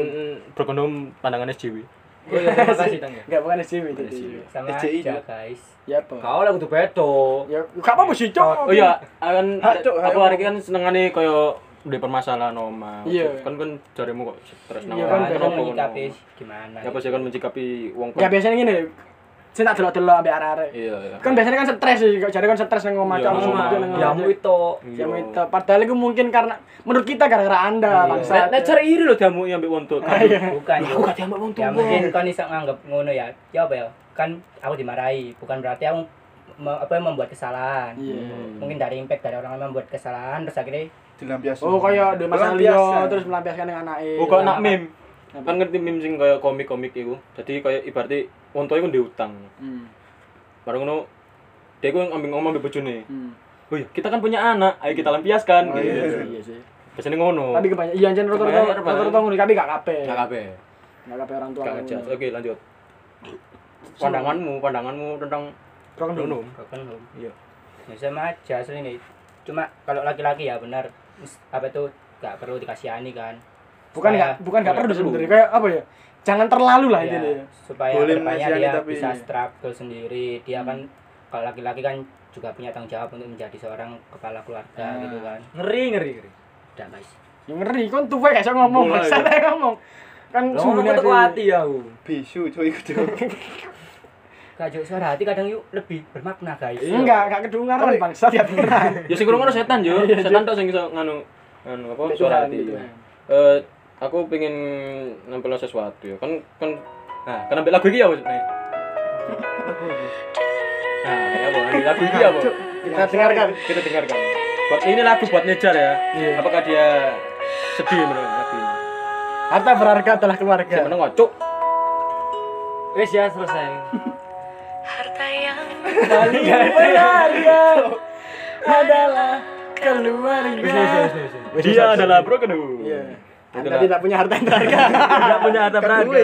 berkondom 0.58 1.14
pandangan 1.22 1.48
SJW. 1.54 1.86
Oh 2.30 2.38
iya, 2.38 2.52
terima 2.54 2.78
kasih 2.78 3.00
Tang. 3.02 3.14
ya. 3.16 3.24
Enggak 3.26 3.42
bukan 3.42 3.58
SJW 3.64 3.86
itu. 3.96 4.04
Sama 4.52 4.68
aja, 4.76 5.14
guys. 5.26 5.62
Ya 5.90 5.98
apa? 6.04 6.16
Kau 6.22 6.42
lah 6.46 6.52
kudu 6.54 6.68
beto. 6.70 7.14
Ya 7.50 7.66
gak 7.82 7.94
apa-apa 7.96 8.14
sih 8.14 8.30
cuk. 8.30 8.46
Oh 8.46 8.70
iya, 8.70 9.02
kan 9.18 9.48
hak 9.58 9.82
aku 9.82 9.98
apa? 9.98 10.20
hari 10.30 10.36
ini 10.38 10.46
kan 10.46 10.56
senengane 10.62 11.10
koyo 11.10 11.58
di 11.80 11.98
permasalahan 11.98 12.56
oma. 12.56 13.08
Iya. 13.08 13.40
Kan 13.40 13.56
kan 13.56 13.70
jarimu 13.96 14.28
kok 14.28 14.38
stres 14.44 14.84
nang 14.84 15.00
Iya, 15.00 15.06
kan, 15.08 15.20
biasa 15.24 15.32
Kenapa 15.32 15.40
cara 15.40 15.48
ngono? 15.48 15.60
menyikapi 15.64 16.04
gimana? 16.36 16.78
Ya 16.84 16.90
pasti 16.92 17.08
kan 17.08 17.22
mencikapi 17.24 17.66
wong 17.96 18.08
Ya 18.20 18.28
biasanya 18.28 18.58
gini. 18.58 18.76
Saya 19.50 19.74
tak 19.74 19.82
delok-delok 19.82 20.16
ambek 20.22 20.34
arek-arek. 20.38 20.70
Iya, 20.78 20.96
iya. 21.10 21.18
Kan 21.24 21.32
biasanya 21.34 21.58
kan 21.58 21.68
stres 21.74 21.98
sih, 22.06 22.12
jare 22.22 22.46
kan 22.46 22.60
stres 22.60 22.84
nang 22.86 23.02
omah 23.02 23.18
Iya, 23.18 23.30
nang 23.34 23.98
Ya 23.98 24.10
mu 24.14 24.24
itu. 24.30 24.60
Ya 24.94 25.06
itu. 25.10 25.42
Padahal 25.50 25.82
itu 25.88 25.96
mungkin 25.96 26.28
karena 26.30 26.56
menurut 26.86 27.06
kita 27.08 27.26
gara-gara 27.26 27.66
Anda 27.66 28.06
Nek 28.06 28.24
bangsa. 28.24 28.48
nek 28.52 28.62
cari 28.62 28.84
iri 28.88 29.04
lho 29.08 29.16
diamu 29.18 29.48
yang 29.48 29.60
mbek 29.64 29.72
wong 29.72 29.84
tuwa. 29.88 30.06
Iya. 30.20 30.54
Bukan. 30.54 30.80
Aku 30.84 31.00
gak 31.02 31.16
diambek 31.18 31.40
wong 31.40 31.52
Ya 31.56 31.70
mungkin 31.72 32.02
kan 32.12 32.24
bisa 32.28 32.44
nganggap 32.46 32.78
ngono 32.86 33.12
ya. 33.12 33.26
Ya 33.56 33.66
apa 33.66 33.74
ya? 33.74 33.88
Kan 34.14 34.38
aku 34.60 34.76
dimarahi, 34.76 35.32
bukan 35.40 35.64
berarti 35.64 35.88
aku 35.88 36.04
apa 36.60 36.92
membuat 37.00 37.32
kesalahan. 37.32 37.96
Iya. 37.96 38.20
Mungkin 38.60 38.78
dari 38.78 39.00
impact 39.00 39.24
dari 39.24 39.40
orang 39.40 39.58
yang 39.58 39.72
membuat 39.72 39.88
kesalahan 39.90 40.44
terus 40.44 40.60
akhirnya 40.60 40.92
Dilampiaskan. 41.20 41.68
Oh 41.68 41.80
kayak 41.84 42.10
di 42.16 42.26
masa. 42.26 42.56
Leo 42.56 42.84
terus 43.12 43.24
melampiaskan 43.28 43.66
dengan 43.68 43.84
anake. 43.92 44.16
Oh, 44.16 44.26
kok 44.26 44.42
nak 44.48 44.58
meme. 44.64 44.88
Apa? 45.36 45.46
Kan 45.46 45.56
ngerti 45.60 45.78
meme 45.78 46.00
sing 46.00 46.14
kaya 46.16 46.40
komik-komik 46.40 46.96
iku. 46.96 47.20
Jadi 47.36 47.60
kaya 47.60 47.80
ibaratnya 47.84 48.26
tuwa 48.56 48.78
iku 48.80 48.88
diutang. 48.88 49.36
Hmm. 49.60 49.92
Bareng 50.64 50.88
ngono 50.88 51.06
dia 51.84 51.92
iku 51.92 52.00
ngambil 52.08 52.30
ngomong 52.32 52.52
mbek 52.56 52.64
bojone. 52.64 53.04
Hmm. 53.06 53.32
Oh 53.70 53.78
iya, 53.78 53.86
kita 53.94 54.10
kan 54.10 54.18
punya 54.18 54.42
anak, 54.42 54.82
ayo 54.82 54.98
kita 54.98 55.14
lampiaskan. 55.14 55.70
Oh, 55.70 55.78
iya, 55.78 55.94
gitu. 55.94 56.10
sih, 56.10 56.26
iya 56.34 56.42
sih. 56.42 56.60
Biasanya 56.98 57.18
ngono. 57.22 57.54
Tapi 57.54 57.68
kebanyakan 57.70 58.00
iya 58.02 58.10
jan 58.18 58.26
rata-rata 58.26 58.50
Kebanyakan, 58.50 58.82
rata-rata 58.82 59.18
ngono 59.22 59.36
tapi 59.38 59.54
gak 59.54 59.70
kabeh. 59.78 60.02
Gak 60.10 60.20
kabeh. 60.26 60.46
Gak 61.06 61.18
kabeh 61.22 61.36
orang 61.38 61.52
tua. 61.54 61.64
Gak. 61.70 62.02
Oke, 62.10 62.28
lanjut. 62.34 62.58
Pandanganmu, 64.02 64.54
pandanganmu 64.58 65.10
tentang 65.22 65.44
broken 65.94 66.16
home. 66.18 66.50
Iya. 67.20 67.32
Ya 67.86 67.96
sama 68.00 68.34
aja 68.34 68.58
nih. 68.66 68.98
Cuma 69.46 69.70
kalau 69.86 70.02
laki-laki 70.02 70.50
ya 70.50 70.58
benar 70.58 70.90
apa 71.50 71.66
itu 71.66 71.84
gak 72.18 72.36
perlu 72.38 72.56
dikasihani 72.56 73.12
kan. 73.12 73.36
bukan 73.90 74.06
Supaya- 74.06 74.20
nggak 74.20 74.34
bukan 74.40 74.60
nggak 74.60 74.70
nggak 74.70 74.78
perlu 74.80 74.94
sebenarnya 74.94 75.30
kayak 75.30 75.50
apa 75.50 75.68
ya 75.68 75.82
jangan 76.22 76.48
terlalu 76.48 76.88
lah 76.90 77.02
Iya, 77.02 77.20
ya. 77.34 77.44
supaya 77.64 77.94
Boleh 77.96 78.06
ke 78.08 78.20
depannya 78.20 78.48
dia 78.54 78.70
tapi 78.72 78.90
bisa 78.92 79.08
ini. 79.08 79.18
struggle 79.18 79.74
sendiri 79.74 80.28
dia 80.44 80.60
kan 80.62 80.78
kalau 81.28 81.44
laki-laki 81.44 81.82
kan 81.82 81.96
juga 82.30 82.50
punya 82.52 82.70
tanggung 82.70 82.86
jawab 82.88 83.10
untuk 83.10 83.26
menjadi 83.28 83.58
seorang 83.58 83.98
kepala 84.10 84.40
keluarga 84.44 84.84
Ah. 84.86 85.00
gitu 85.00 85.18
kan 85.20 85.40
Ngeri 85.56 85.84
ngeri 85.90 86.12
ngeri. 86.16 86.30
udah 86.76 86.88
guys 86.88 87.10
Ya 87.44 87.54
ngeri 87.56 87.84
kan 87.88 88.04
tuh 88.06 88.20
kayak 88.20 88.42
saya 88.42 88.56
ngomong 88.56 88.86
saya 89.02 89.50
ngomong 89.50 89.76
kan 90.30 90.44
ada- 90.54 91.02
hati 91.26 91.44
aku. 91.50 91.80
bisu 92.04 92.42
cuy 92.48 92.70
Jo, 94.68 94.84
suara 94.84 95.16
hati 95.16 95.24
kadang 95.24 95.48
yuk 95.48 95.64
lebih 95.72 96.04
bermakna 96.12 96.52
guys 96.60 96.84
enggak 96.84 97.32
enggak 97.32 97.48
kedengaran 97.48 97.96
bangsa 97.96 98.28
ya 98.36 98.44
beneran 98.44 98.92
Ya 99.08 99.16
sing 99.16 99.24
ngono 99.24 99.48
setan 99.48 99.80
yo. 99.80 100.04
Iya, 100.10 100.20
Setan 100.20 100.44
tok 100.44 100.60
sing 100.60 100.68
iso 100.68 100.92
nganu 100.92 101.24
nganu 101.64 101.96
apa 101.96 102.02
suara 102.12 102.44
hati. 102.44 102.68
gitu. 102.68 102.76
Eh 103.32 103.56
aku 104.04 104.28
pengen 104.28 104.52
nampilno 105.32 105.56
sesuatu 105.56 106.04
ya. 106.04 106.20
Kan 106.20 106.44
kan 106.60 106.76
nah, 107.24 107.48
kan 107.48 107.64
ambil 107.64 107.72
lagu 107.72 107.88
iki 107.88 108.04
ya, 108.04 108.12
Bos. 108.12 108.20
Nek. 108.20 108.44
Nah, 111.08 111.20
ya 111.40 111.48
ambil 111.56 111.84
lagu 111.88 112.04
iki 112.04 112.18
ya, 112.20 112.30
Bos. 112.36 112.44
kita 112.84 113.04
dengarkan 113.16 113.48
Kita 113.64 113.80
dengarkan. 113.80 114.18
Buat 114.70 114.82
ini 114.92 115.02
lagu 115.08 115.24
buat 115.24 115.44
Nejar 115.48 115.72
ya. 115.72 115.92
Iya. 116.20 116.32
Apakah 116.44 116.62
dia 116.68 116.86
sedih 117.80 118.04
menurut 118.04 118.28
lagu 118.28 118.56
ini? 118.60 118.76
harta 119.50 119.72
berharga 119.74 120.12
adalah 120.20 120.36
keluarga 120.36 120.68
Gak 120.68 120.86
meneng 120.86 121.00
cuk. 121.16 121.32
Wes 123.00 123.12
ya 123.16 123.32
selesai. 123.32 124.09
Paling 126.06 126.44
berharga 126.72 127.62
adalah 128.80 129.34
keluarga. 129.76 130.84
Dia 131.60 131.84
adalah 131.96 132.20
broken 132.24 132.50
home. 132.52 132.84
iya. 132.86 133.04
Anda 133.50 133.82
tidak 133.82 134.00
punya 134.06 134.16
harta 134.22 134.34
yang 134.38 134.46
berharga. 134.46 134.80
Enggak 135.20 135.40
punya 135.42 135.60
harta 135.68 135.80
Kan 135.80 135.86
berharga. 135.86 136.22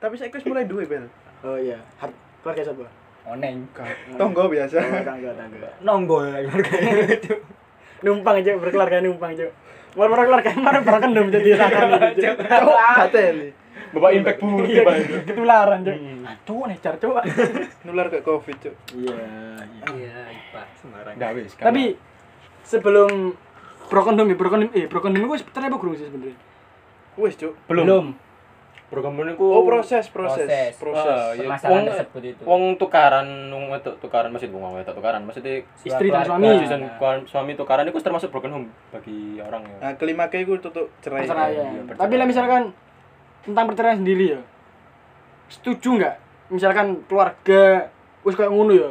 Tapi 0.00 0.14
saya 0.16 0.28
kus 0.32 0.44
mulai 0.48 0.64
duwe 0.64 0.84
bel. 0.88 1.04
Oh 1.44 1.60
iya. 1.60 1.76
Har- 2.00 2.16
keluarga 2.40 2.62
siapa? 2.64 2.88
Oneng 3.28 3.68
tonggo 4.16 4.48
biasa. 4.48 4.80
Oh, 4.80 5.04
tangga 5.04 5.30
tangga 5.36 5.68
Nonggo 5.84 6.24
ya 6.24 6.40
keluarga. 6.48 6.72
Itu. 7.14 7.34
numpang 8.04 8.40
aja 8.40 8.56
berkeluarga 8.56 9.04
numpang 9.04 9.36
aja 9.36 9.52
mau 9.92 10.08
berkeluarga? 10.08 10.50
Kemarin 10.56 10.80
berkeluarga 10.86 11.28
jadi 11.36 11.50
rakan 11.58 11.88
Cuk, 12.16 12.36
katel 12.96 13.36
Bapak 13.90 14.10
impact 14.12 14.38
buruk 14.38 14.66
Iya, 14.66 14.82
Pak. 14.82 14.94
ketularan 15.24 15.80
cok 15.80 15.96
cok 16.40 16.64
nih 16.66 16.78
car 16.78 16.94
cok 16.96 17.14
nular 17.84 18.06
ke 18.06 18.18
covid 18.20 18.56
cuk 18.60 18.74
iya 18.94 19.18
iya 19.90 20.18
Pak 20.50 20.66
Nggak 21.12 21.30
wis. 21.34 21.52
kan. 21.52 21.64
tapi 21.66 21.98
sebelum 22.62 23.34
broken 23.86 24.14
home 24.14 24.30
ya 24.30 24.36
broken 24.36 24.58
home 24.62 24.72
eh 24.72 24.86
broken 24.86 25.10
home 25.10 25.26
gue 25.26 25.38
cerai 25.44 25.66
apa 25.66 25.76
gurung 25.76 25.94
sih 25.94 26.06
sebenarnya 26.06 26.38
wes 27.16 27.34
cuk 27.34 27.54
belum. 27.66 27.84
belum 27.84 28.06
Broken 28.86 29.06
home 29.12 29.22
niku 29.24 29.46
oh 29.46 29.62
proses 29.62 30.06
proses 30.08 30.46
Proses. 30.46 30.74
proses 30.74 31.06
iya. 31.32 31.40
permasalahan 31.40 31.70
Wong- 31.76 31.88
tersebut 31.92 32.22
itu 32.24 32.42
Wong 32.42 32.62
tukaran 32.74 33.26
wong 33.48 33.64
wedok 33.70 33.94
tukaran 33.98 34.30
masih 34.30 34.50
wong 34.50 34.74
wedok 34.74 34.94
tukaran 34.94 35.22
maksudnya 35.22 35.62
istri 35.80 36.08
dan 36.08 36.22
suami 36.24 36.46
istri 36.52 36.66
dan 36.68 36.80
suami 37.22 37.52
tukaran 37.54 37.86
itu 37.86 37.98
termasuk 38.00 38.28
broken 38.28 38.50
home 38.52 38.66
bagi 38.90 39.38
orang 39.38 39.62
ya. 39.64 39.76
nah 39.80 39.92
kelima 39.94 40.26
ke 40.26 40.42
gue 40.42 40.58
tutup 40.58 40.90
cerai 40.98 41.22
perceraian 41.22 41.54
Iya, 41.70 41.82
perceraian. 41.84 42.02
tapi 42.02 42.14
lah 42.16 42.26
misalkan 42.26 42.62
tentang 43.42 43.64
perceraian 43.66 43.98
sendiri 43.98 44.24
ya. 44.34 44.40
Setuju 45.48 45.98
nggak? 45.98 46.14
Misalkan 46.48 47.02
keluarga 47.06 47.90
wis 48.20 48.34
kayak 48.34 48.50
ngono 48.50 48.72
ya. 48.72 48.90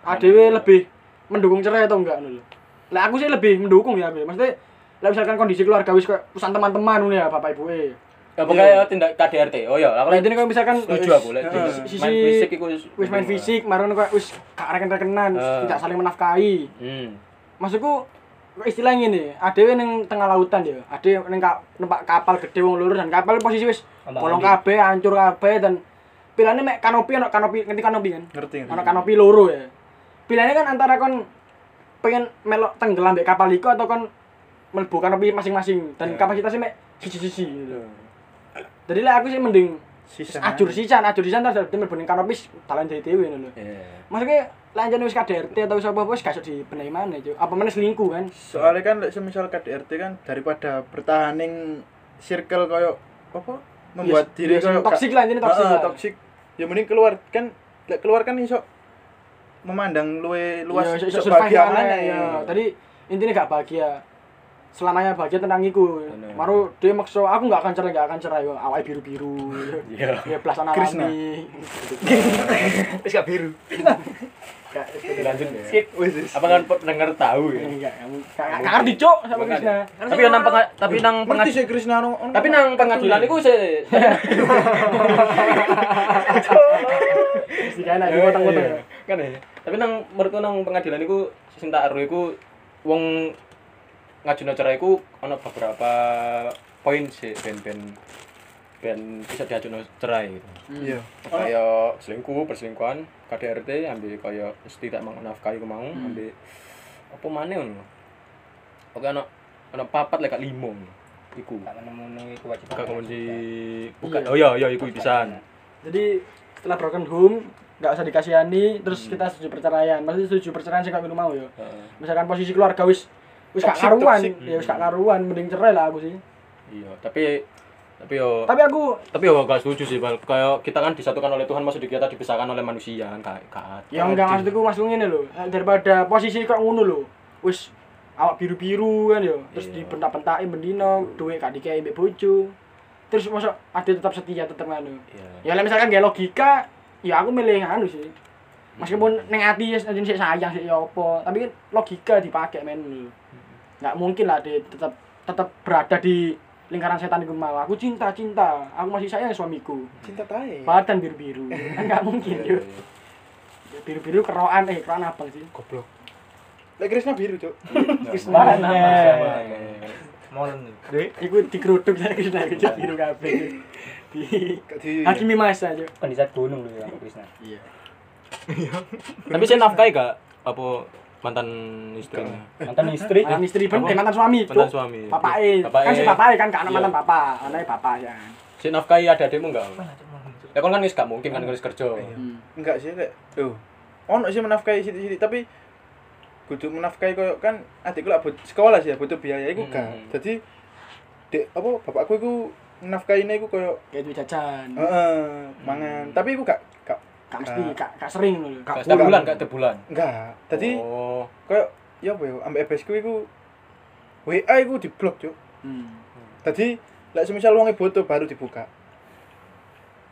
ADW 0.00 0.36
lebih 0.54 0.88
mendukung 1.28 1.60
cerai 1.60 1.84
atau 1.84 2.00
enggak 2.00 2.18
ngono 2.18 2.42
lah 2.90 3.06
aku 3.06 3.22
sih 3.22 3.30
lebih 3.30 3.62
mendukung 3.62 3.94
ya 3.94 4.10
Be. 4.10 4.26
maksudnya 4.26 4.58
lah 4.98 5.14
misalkan 5.14 5.38
kondisi 5.38 5.62
keluarga 5.62 5.94
wis 5.94 6.02
kayak 6.02 6.26
pesan 6.34 6.50
teman-teman 6.50 6.98
ngono 7.00 7.14
ya 7.14 7.30
bapak 7.30 7.54
ibu 7.54 7.70
eh 7.70 7.94
Ya 8.38 8.46
pokoknya 8.46 8.86
tindak 8.86 9.18
KDRT. 9.18 9.68
Oh 9.68 9.76
ya, 9.76 9.90
aku 9.90 10.06
kalau 10.06 10.16
intinya 10.16 10.36
kalau 10.38 10.48
misalkan 10.48 10.76
setuju 10.80 11.10
aku 11.12 11.28
lek 11.34 11.50
main 11.50 11.76
fisik 11.84 12.50
iku 12.50 12.64
wis 12.96 13.08
main 13.10 13.26
fisik 13.26 13.62
marun 13.62 13.92
kok 13.92 14.08
wis 14.10 14.32
gak 14.56 14.70
reken-rekenan 14.70 15.34
Eh. 15.34 15.60
tidak 15.66 15.78
saling 15.78 15.98
menafkahi. 15.98 16.54
Hmm. 16.80 17.08
maksudku 17.58 18.06
kok 18.60 18.68
istilahnya 18.68 19.08
nih 19.08 19.40
adewe 19.40 19.72
ning 19.72 20.04
tengah 20.04 20.28
lautan 20.28 20.60
ya 20.60 20.76
ade 20.92 21.16
ning 21.32 21.40
ka, 21.40 21.64
numpak 21.80 22.04
kapal 22.04 22.36
gede 22.36 22.60
wong 22.60 22.76
loro 22.76 22.92
dan 22.92 23.08
kapal 23.08 23.40
posisi 23.40 23.64
wis 23.64 23.80
bolong 24.04 24.44
kabeh 24.44 24.76
hancur 24.76 25.16
kabeh 25.16 25.64
dan 25.64 25.80
pilihannya 26.36 26.60
mek 26.60 26.78
kanopi 26.84 27.16
ono 27.16 27.32
kanopi 27.32 27.64
ngerti 27.64 27.82
kanopi 27.84 28.08
kan? 28.12 28.22
Ngerti 28.36 28.56
ono 28.68 28.82
kanopi 28.84 29.12
loro 29.16 29.48
ya. 29.48 29.64
Pilihannya 30.28 30.54
kan 30.56 30.66
antara 30.76 31.00
kon 31.00 31.24
pengen 32.04 32.28
melok 32.44 32.76
tenggelam 32.76 33.16
di 33.16 33.24
kapal 33.24 33.48
iku 33.48 33.72
atau 33.72 33.88
kon 33.88 34.08
mlebu 34.76 34.96
kanopi 35.00 35.32
masing-masing 35.32 35.96
dan 35.96 36.14
Ya. 36.14 36.16
kapasitasnya 36.20 36.60
mek 36.60 36.72
siji-siji 37.00 37.44
gitu. 37.48 37.80
jadi 38.86 39.00
lah 39.06 39.22
aku 39.22 39.32
sih 39.32 39.40
mending 39.40 39.78
sisa 40.10 40.42
ajur 40.42 40.68
sisan 40.74 41.00
ajur 41.06 41.22
sisan 41.22 41.42
terus 41.42 41.70
mlebu 41.72 41.96
ning 41.96 42.08
kanopi 42.08 42.34
dalan 42.68 42.84
dhewe 42.86 43.24
ngono 43.24 43.48
lho. 43.48 43.50
Iya. 43.56 44.04
maksudnya 44.12 44.52
lanjut 44.70 44.98
wis 45.00 45.12
KDRT 45.12 45.56
atau 45.60 45.74
wis 45.74 45.84
apa 45.84 46.00
wis 46.04 46.20
gak 46.20 46.32
iso 46.32 46.42
dibenahi 46.42 46.88
mana 46.88 47.18
Cuk. 47.18 47.34
apa 47.34 47.52
mana 47.52 47.66
selingkuh 47.68 48.08
kan 48.08 48.24
soalnya 48.30 48.82
kan 48.82 48.96
lek 48.98 49.10
semisal 49.10 49.46
KDRT 49.46 49.90
kan 49.92 50.14
daripada 50.22 50.86
bertahan 50.86 51.34
ning 51.34 51.82
circle 52.18 52.64
koyo 52.64 52.94
apa 53.30 53.58
membuat 53.92 54.30
Yes, 54.30 54.36
diri 54.36 54.52
yes, 54.54 54.62
koyo 54.62 54.78
toxic 54.80 55.10
lah, 55.10 55.26
ini 55.26 55.38
toxic 55.38 55.58
Heeh, 55.60 55.72
lah. 55.72 55.82
toxic 55.82 56.12
ya 56.54 56.64
mending 56.64 56.86
keluar 56.86 57.18
kan 57.28 57.50
lek 57.86 57.98
keluar 57.98 58.22
kan 58.22 58.38
iso 58.38 58.62
memandang 59.60 60.20
luwe 60.20 60.62
luas 60.62 60.86
Iya, 60.94 61.08
iso- 61.08 61.18
iso 61.18 61.28
bahagia 61.28 61.66
mana 61.66 61.96
ya 61.96 62.20
tadi 62.44 62.70
intinya 63.06 63.34
gak 63.36 63.50
bahagia 63.50 64.06
selamanya 64.70 65.12
bahagia 65.12 65.36
tentang 65.36 65.58
iku 65.60 65.98
Bener. 66.00 66.30
baru 66.32 66.70
dia 66.78 66.94
maksa 66.94 67.18
aku 67.20 67.50
gak 67.50 67.58
akan 67.58 67.74
cerai 67.74 67.90
gak 67.90 68.06
akan 68.06 68.18
cerai 68.18 68.46
kok 68.46 68.54
awal 68.56 68.78
biru 68.80 69.02
biru 69.02 69.34
Iya. 69.90 70.14
ya 70.24 70.38
belasan 70.38 70.70
Krishna. 70.70 71.04
alami 71.04 71.42
Wis 73.02 73.10
gak 73.10 73.26
biru. 73.26 73.50
Gak- 74.70 74.86
Lanjut 75.20 75.48
ya. 75.48 75.62
skip. 75.66 75.84
Apa 76.30 76.46
kan 76.46 76.60
pendengar 76.62 77.10
tahu 77.14 77.50
ya? 77.50 77.66
enggak 77.66 77.90
kamu 77.92 78.16
gak 78.30 78.46
gak 78.56 78.72
ngerti 78.72 78.92
cok 78.96 79.18
sama 79.24 79.42
Makanya. 79.42 79.74
Krishna 79.82 80.06
Tapi 80.06 80.22
nang 80.24 80.42
penga- 80.42 80.70
tapi 80.72 80.96
nang 81.00 81.16
pengadilan 81.24 81.52
sih 81.52 81.64
Krishna 81.66 81.96
tapi 82.30 82.46
nang 82.48 82.66
pengadilan 82.76 83.20
iku 83.20 83.36
kan 87.80 87.98
ada 87.98 88.14
potong-potong 88.14 88.64
Iya, 88.64 88.78
kan 89.06 89.16
ya. 89.18 89.40
Tapi 89.60 89.76
nang 89.76 89.92
menurutku 90.14 90.38
nang 90.38 90.62
pengadilan 90.62 91.00
iku 91.00 91.18
sing 91.56 91.68
tak 91.68 91.90
ero 91.90 91.98
iku 91.98 92.20
wong 92.82 93.34
ngajuno 94.22 94.52
cerai 94.52 94.76
iku 94.76 95.02
ana 95.18 95.34
beberapa 95.34 95.90
poin 96.80 97.10
sih 97.10 97.34
ben-ben 97.36 97.92
ben 98.78 99.00
bisa 99.22 99.44
diajuno 99.44 99.82
cerai 99.98 100.30
gitu. 100.30 100.48
iya. 100.72 100.98
Kaya 101.26 101.92
selingkuh, 102.00 102.48
perselingkuhan, 102.48 103.04
KDRT 103.30 103.68
ambil 103.86 104.18
kaya 104.18 104.50
mesti 104.66 104.86
tak 104.90 105.06
menafkahi 105.06 105.62
ku 105.62 105.66
mau, 105.70 105.86
ambil 105.86 106.34
apa 107.14 107.26
maneh 107.30 107.56
ngono. 107.62 107.84
Oke 108.98 109.06
ana 109.06 109.22
ana 109.70 109.84
papat 109.86 110.18
lek 110.18 110.34
limo. 110.42 110.74
Iku. 111.38 111.62
gak 111.62 111.78
memenuhi 111.86 112.34
kewajiban 112.42 112.74
Gak 112.74 112.86
kemudian 112.90 113.06
di 113.06 113.22
buka. 114.02 114.18
Iya. 114.18 114.28
Oh 114.28 114.34
iya 114.34 114.48
iya 114.58 114.68
iku 114.74 114.90
pisan. 114.90 115.38
jadi 115.86 116.18
setelah 116.58 116.74
broken 116.76 117.06
home 117.06 117.36
gak 117.80 117.96
usah 117.96 118.04
dikasihani 118.04 118.84
terus 118.84 119.08
kita 119.08 119.24
setuju 119.32 119.48
perceraian 119.48 120.04
maksudnya 120.04 120.28
setuju 120.28 120.52
perceraian 120.52 120.84
sih 120.84 120.92
gak 120.92 121.00
minum 121.00 121.16
mau 121.16 121.32
ya 121.32 121.48
Heeh. 121.56 121.84
misalkan 121.96 122.28
posisi 122.28 122.52
keluarga 122.52 122.84
wis 122.84 123.08
wis 123.56 123.64
gak 123.64 123.80
Toxic, 123.80 123.88
karuan 123.88 124.20
ya 124.44 124.56
wis 124.60 124.66
gak 124.68 124.76
karuan 124.76 125.20
mending 125.24 125.48
cerai 125.48 125.72
lah 125.72 125.88
aku 125.88 126.04
sih 126.04 126.14
Iya, 126.70 126.92
tapi 127.02 127.42
tapi 128.00 128.16
yo 128.16 128.48
tapi 128.48 128.60
aku 128.64 128.96
tapi 129.12 129.24
yo 129.28 129.44
gak 129.44 129.60
setuju 129.60 129.84
sih 129.84 129.98
bal 130.00 130.16
kayak 130.24 130.64
kita 130.64 130.80
kan 130.80 130.96
disatukan 130.96 131.36
oleh 131.36 131.44
Tuhan 131.44 131.60
maksud 131.60 131.84
kita 131.84 132.08
dipisahkan 132.08 132.48
oleh 132.48 132.64
manusia 132.64 133.12
kan 133.12 133.20
kayak 133.20 133.44
kayak 133.52 133.80
Ya 133.92 134.08
enggak 134.08 134.26
maksudku 134.26 134.60
maksudku 134.64 134.88
ngene 134.88 135.06
lho, 135.06 135.28
eh, 135.36 135.46
daripada 135.52 136.08
posisi 136.08 136.48
kok 136.48 136.56
ngono 136.56 136.82
lho. 136.82 137.00
Wis 137.44 137.68
awak 138.16 138.40
biru-biru 138.40 139.12
kan 139.12 139.20
yo, 139.20 139.44
terus 139.52 139.68
Iya. 139.68 139.84
dibentak-bentaki 139.84 140.44
bendino, 140.48 141.08
duit 141.20 141.40
gak 141.40 141.52
dikei 141.56 141.84
mbek 141.84 141.92
bojo. 141.92 142.48
Terus 143.12 143.26
masa 143.28 143.52
ada 143.72 143.90
tetap 143.90 144.12
setia 144.16 144.48
tetap 144.48 144.64
ngono. 144.64 144.96
Iya. 145.12 145.28
Ya 145.44 145.52
lah 145.52 145.62
misalkan 145.64 145.92
gak 145.92 146.04
logika, 146.04 146.64
ya 147.04 147.20
aku 147.20 147.28
milih 147.32 147.60
anu 147.60 147.84
sih. 147.84 148.08
Meskipun 148.80 149.28
ning 149.28 149.44
ati 149.44 149.76
ya 149.76 149.78
sik 149.80 150.16
sayang 150.16 150.52
sik 150.56 150.64
ya 150.64 150.72
apa, 150.72 151.20
tapi 151.20 151.44
kan 151.44 151.50
logika 151.68 152.16
dipakai 152.16 152.64
men 152.64 152.80
lho. 152.80 153.04
Enggak 153.80 153.94
mungkin 153.96 154.24
lah 154.24 154.40
dia 154.40 154.56
tetap 154.72 154.96
tetap 155.28 155.48
berada 155.64 155.96
di 156.00 156.32
lingkaran 156.70 156.96
setan 156.96 157.26
itu 157.26 157.34
mau. 157.34 157.58
Aku 157.66 157.74
cinta, 157.74 158.14
cinta. 158.14 158.62
Aku 158.78 158.88
masih 158.94 159.10
sayang 159.10 159.34
suamiku. 159.34 159.84
cinta 160.06 160.22
tae 160.24 160.62
Badan 160.62 161.02
biru-biru. 161.02 161.50
Kan 161.50 161.82
enggak 161.90 162.02
mungkin 162.06 162.36
yo. 162.46 162.58
Biru-biru 163.82 164.22
keroan 164.22 164.70
eh 164.70 164.78
keroan 164.82 165.02
abang 165.02 165.28
sih. 165.30 165.42
goblok 165.50 165.86
lek 166.80 166.88
Krishna 166.88 167.12
biru 167.12 167.36
cuk 167.36 167.52
Mana? 168.32 168.72
Molen. 170.32 170.72
Iku 171.20 171.44
digeruduk 171.52 171.92
ya 171.92 172.08
Krishna 172.16 172.48
iku 172.48 172.72
biru 172.72 172.94
kabeh. 172.96 173.60
Di 174.10 174.22
di 174.80 174.92
Hakimi 175.04 175.36
Masa 175.36 175.76
aja. 175.76 175.84
kan 176.00 176.08
di 176.08 176.16
saat 176.16 176.32
gunung 176.32 176.64
dulu 176.64 176.80
ya 176.80 176.88
Krisna 176.98 177.22
Iya. 177.44 177.60
Tapi 179.30 179.44
saya 179.44 179.58
nafkahi 179.60 179.90
gak 179.92 180.12
apa 180.46 180.66
mantan 181.20 181.48
istrinya. 181.94 182.40
Mantan 182.58 182.86
istri. 182.90 183.20
mantan 183.20 183.42
istri 183.42 183.64
ben 183.66 183.80
eh 183.82 183.92
mantan 183.92 184.14
suami 184.14 184.40
Mantan 184.42 184.68
suami. 184.68 185.00
bapake 185.06 185.52
Bapake. 185.62 185.84
kan 185.84 185.92
si 185.92 186.02
bapake 186.02 186.34
kan 186.34 186.48
kan 186.48 186.64
Iya. 186.64 186.72
mantan 186.72 186.92
bapak 186.92 187.24
anaknya 187.42 187.66
bapak 187.68 187.94
ya 187.98 188.12
kan 188.12 188.30
Si 188.56 188.68
nafkahi 188.68 189.04
ada-ademu 189.06 189.46
enggak? 189.48 189.68
Ya 190.50 190.58
kan 190.58 190.68
kan 190.70 190.80
wis 190.80 190.92
gak 190.92 191.06
mungkin 191.06 191.30
kan 191.30 191.40
wis 191.44 191.60
kerja. 191.62 191.86
Hmm. 191.86 192.36
enggak 192.54 192.76
sih 192.76 192.92
lek 192.92 193.12
tuh 193.32 193.52
ono 194.06 194.26
sih 194.26 194.38
menafkahi 194.38 194.80
sithik-sithik 194.80 195.16
tapi 195.18 195.38
kudu 196.46 196.66
menafkahi 196.68 197.14
koyo 197.14 197.38
kan 197.38 197.56
adikku 197.80 198.08
lak 198.08 198.20
sekolah 198.42 198.78
sih 198.78 198.90
ya 198.90 198.96
butuh 198.96 199.16
biaya 199.16 199.48
iku 199.48 199.64
gak 199.66 199.86
Hmm. 199.86 200.08
jadi 200.10 200.32
dek 201.30 201.44
apa 201.52 201.68
bapakku 201.80 202.12
iku 202.16 202.32
menafkahine 202.80 203.32
iku 203.34 203.46
koyo 203.46 203.78
kayak 203.88 204.02
duit 204.02 204.16
jajan 204.16 204.72
heeh 204.72 205.20
mangan 205.62 206.10
tapi 206.10 206.34
iku 206.34 206.42
gak 206.42 206.58
gak 206.82 206.98
gak 207.30 207.40
mesti 207.46 207.60
gak 207.78 207.90
gak 207.96 208.10
sering 208.10 208.36
lho 208.42 208.50
Gak 208.66 208.82
setiap 208.82 209.06
bulan, 209.06 209.20
gak 209.22 209.36
tiap 209.38 209.50
bulan. 209.54 209.74
enggak 209.86 210.34
jadi 210.50 210.70
oh, 210.82 211.24
koyo 211.46 211.64
ya 212.02 212.10
apa 212.16 212.22
ya 212.26 212.34
ambek 212.42 212.60
EBS 212.66 212.82
ku 212.82 212.92
iku 212.98 213.14
WA 214.28 214.54
iku 214.60 214.76
diblok 214.76 215.16
cuk 215.22 215.34
hmm. 215.64 216.00
Tadi 216.40 216.76
lek 217.12 217.24
semisal 217.28 217.52
wong 217.52 217.68
butuh 217.76 218.04
baru 218.08 218.24
dibuka. 218.24 218.64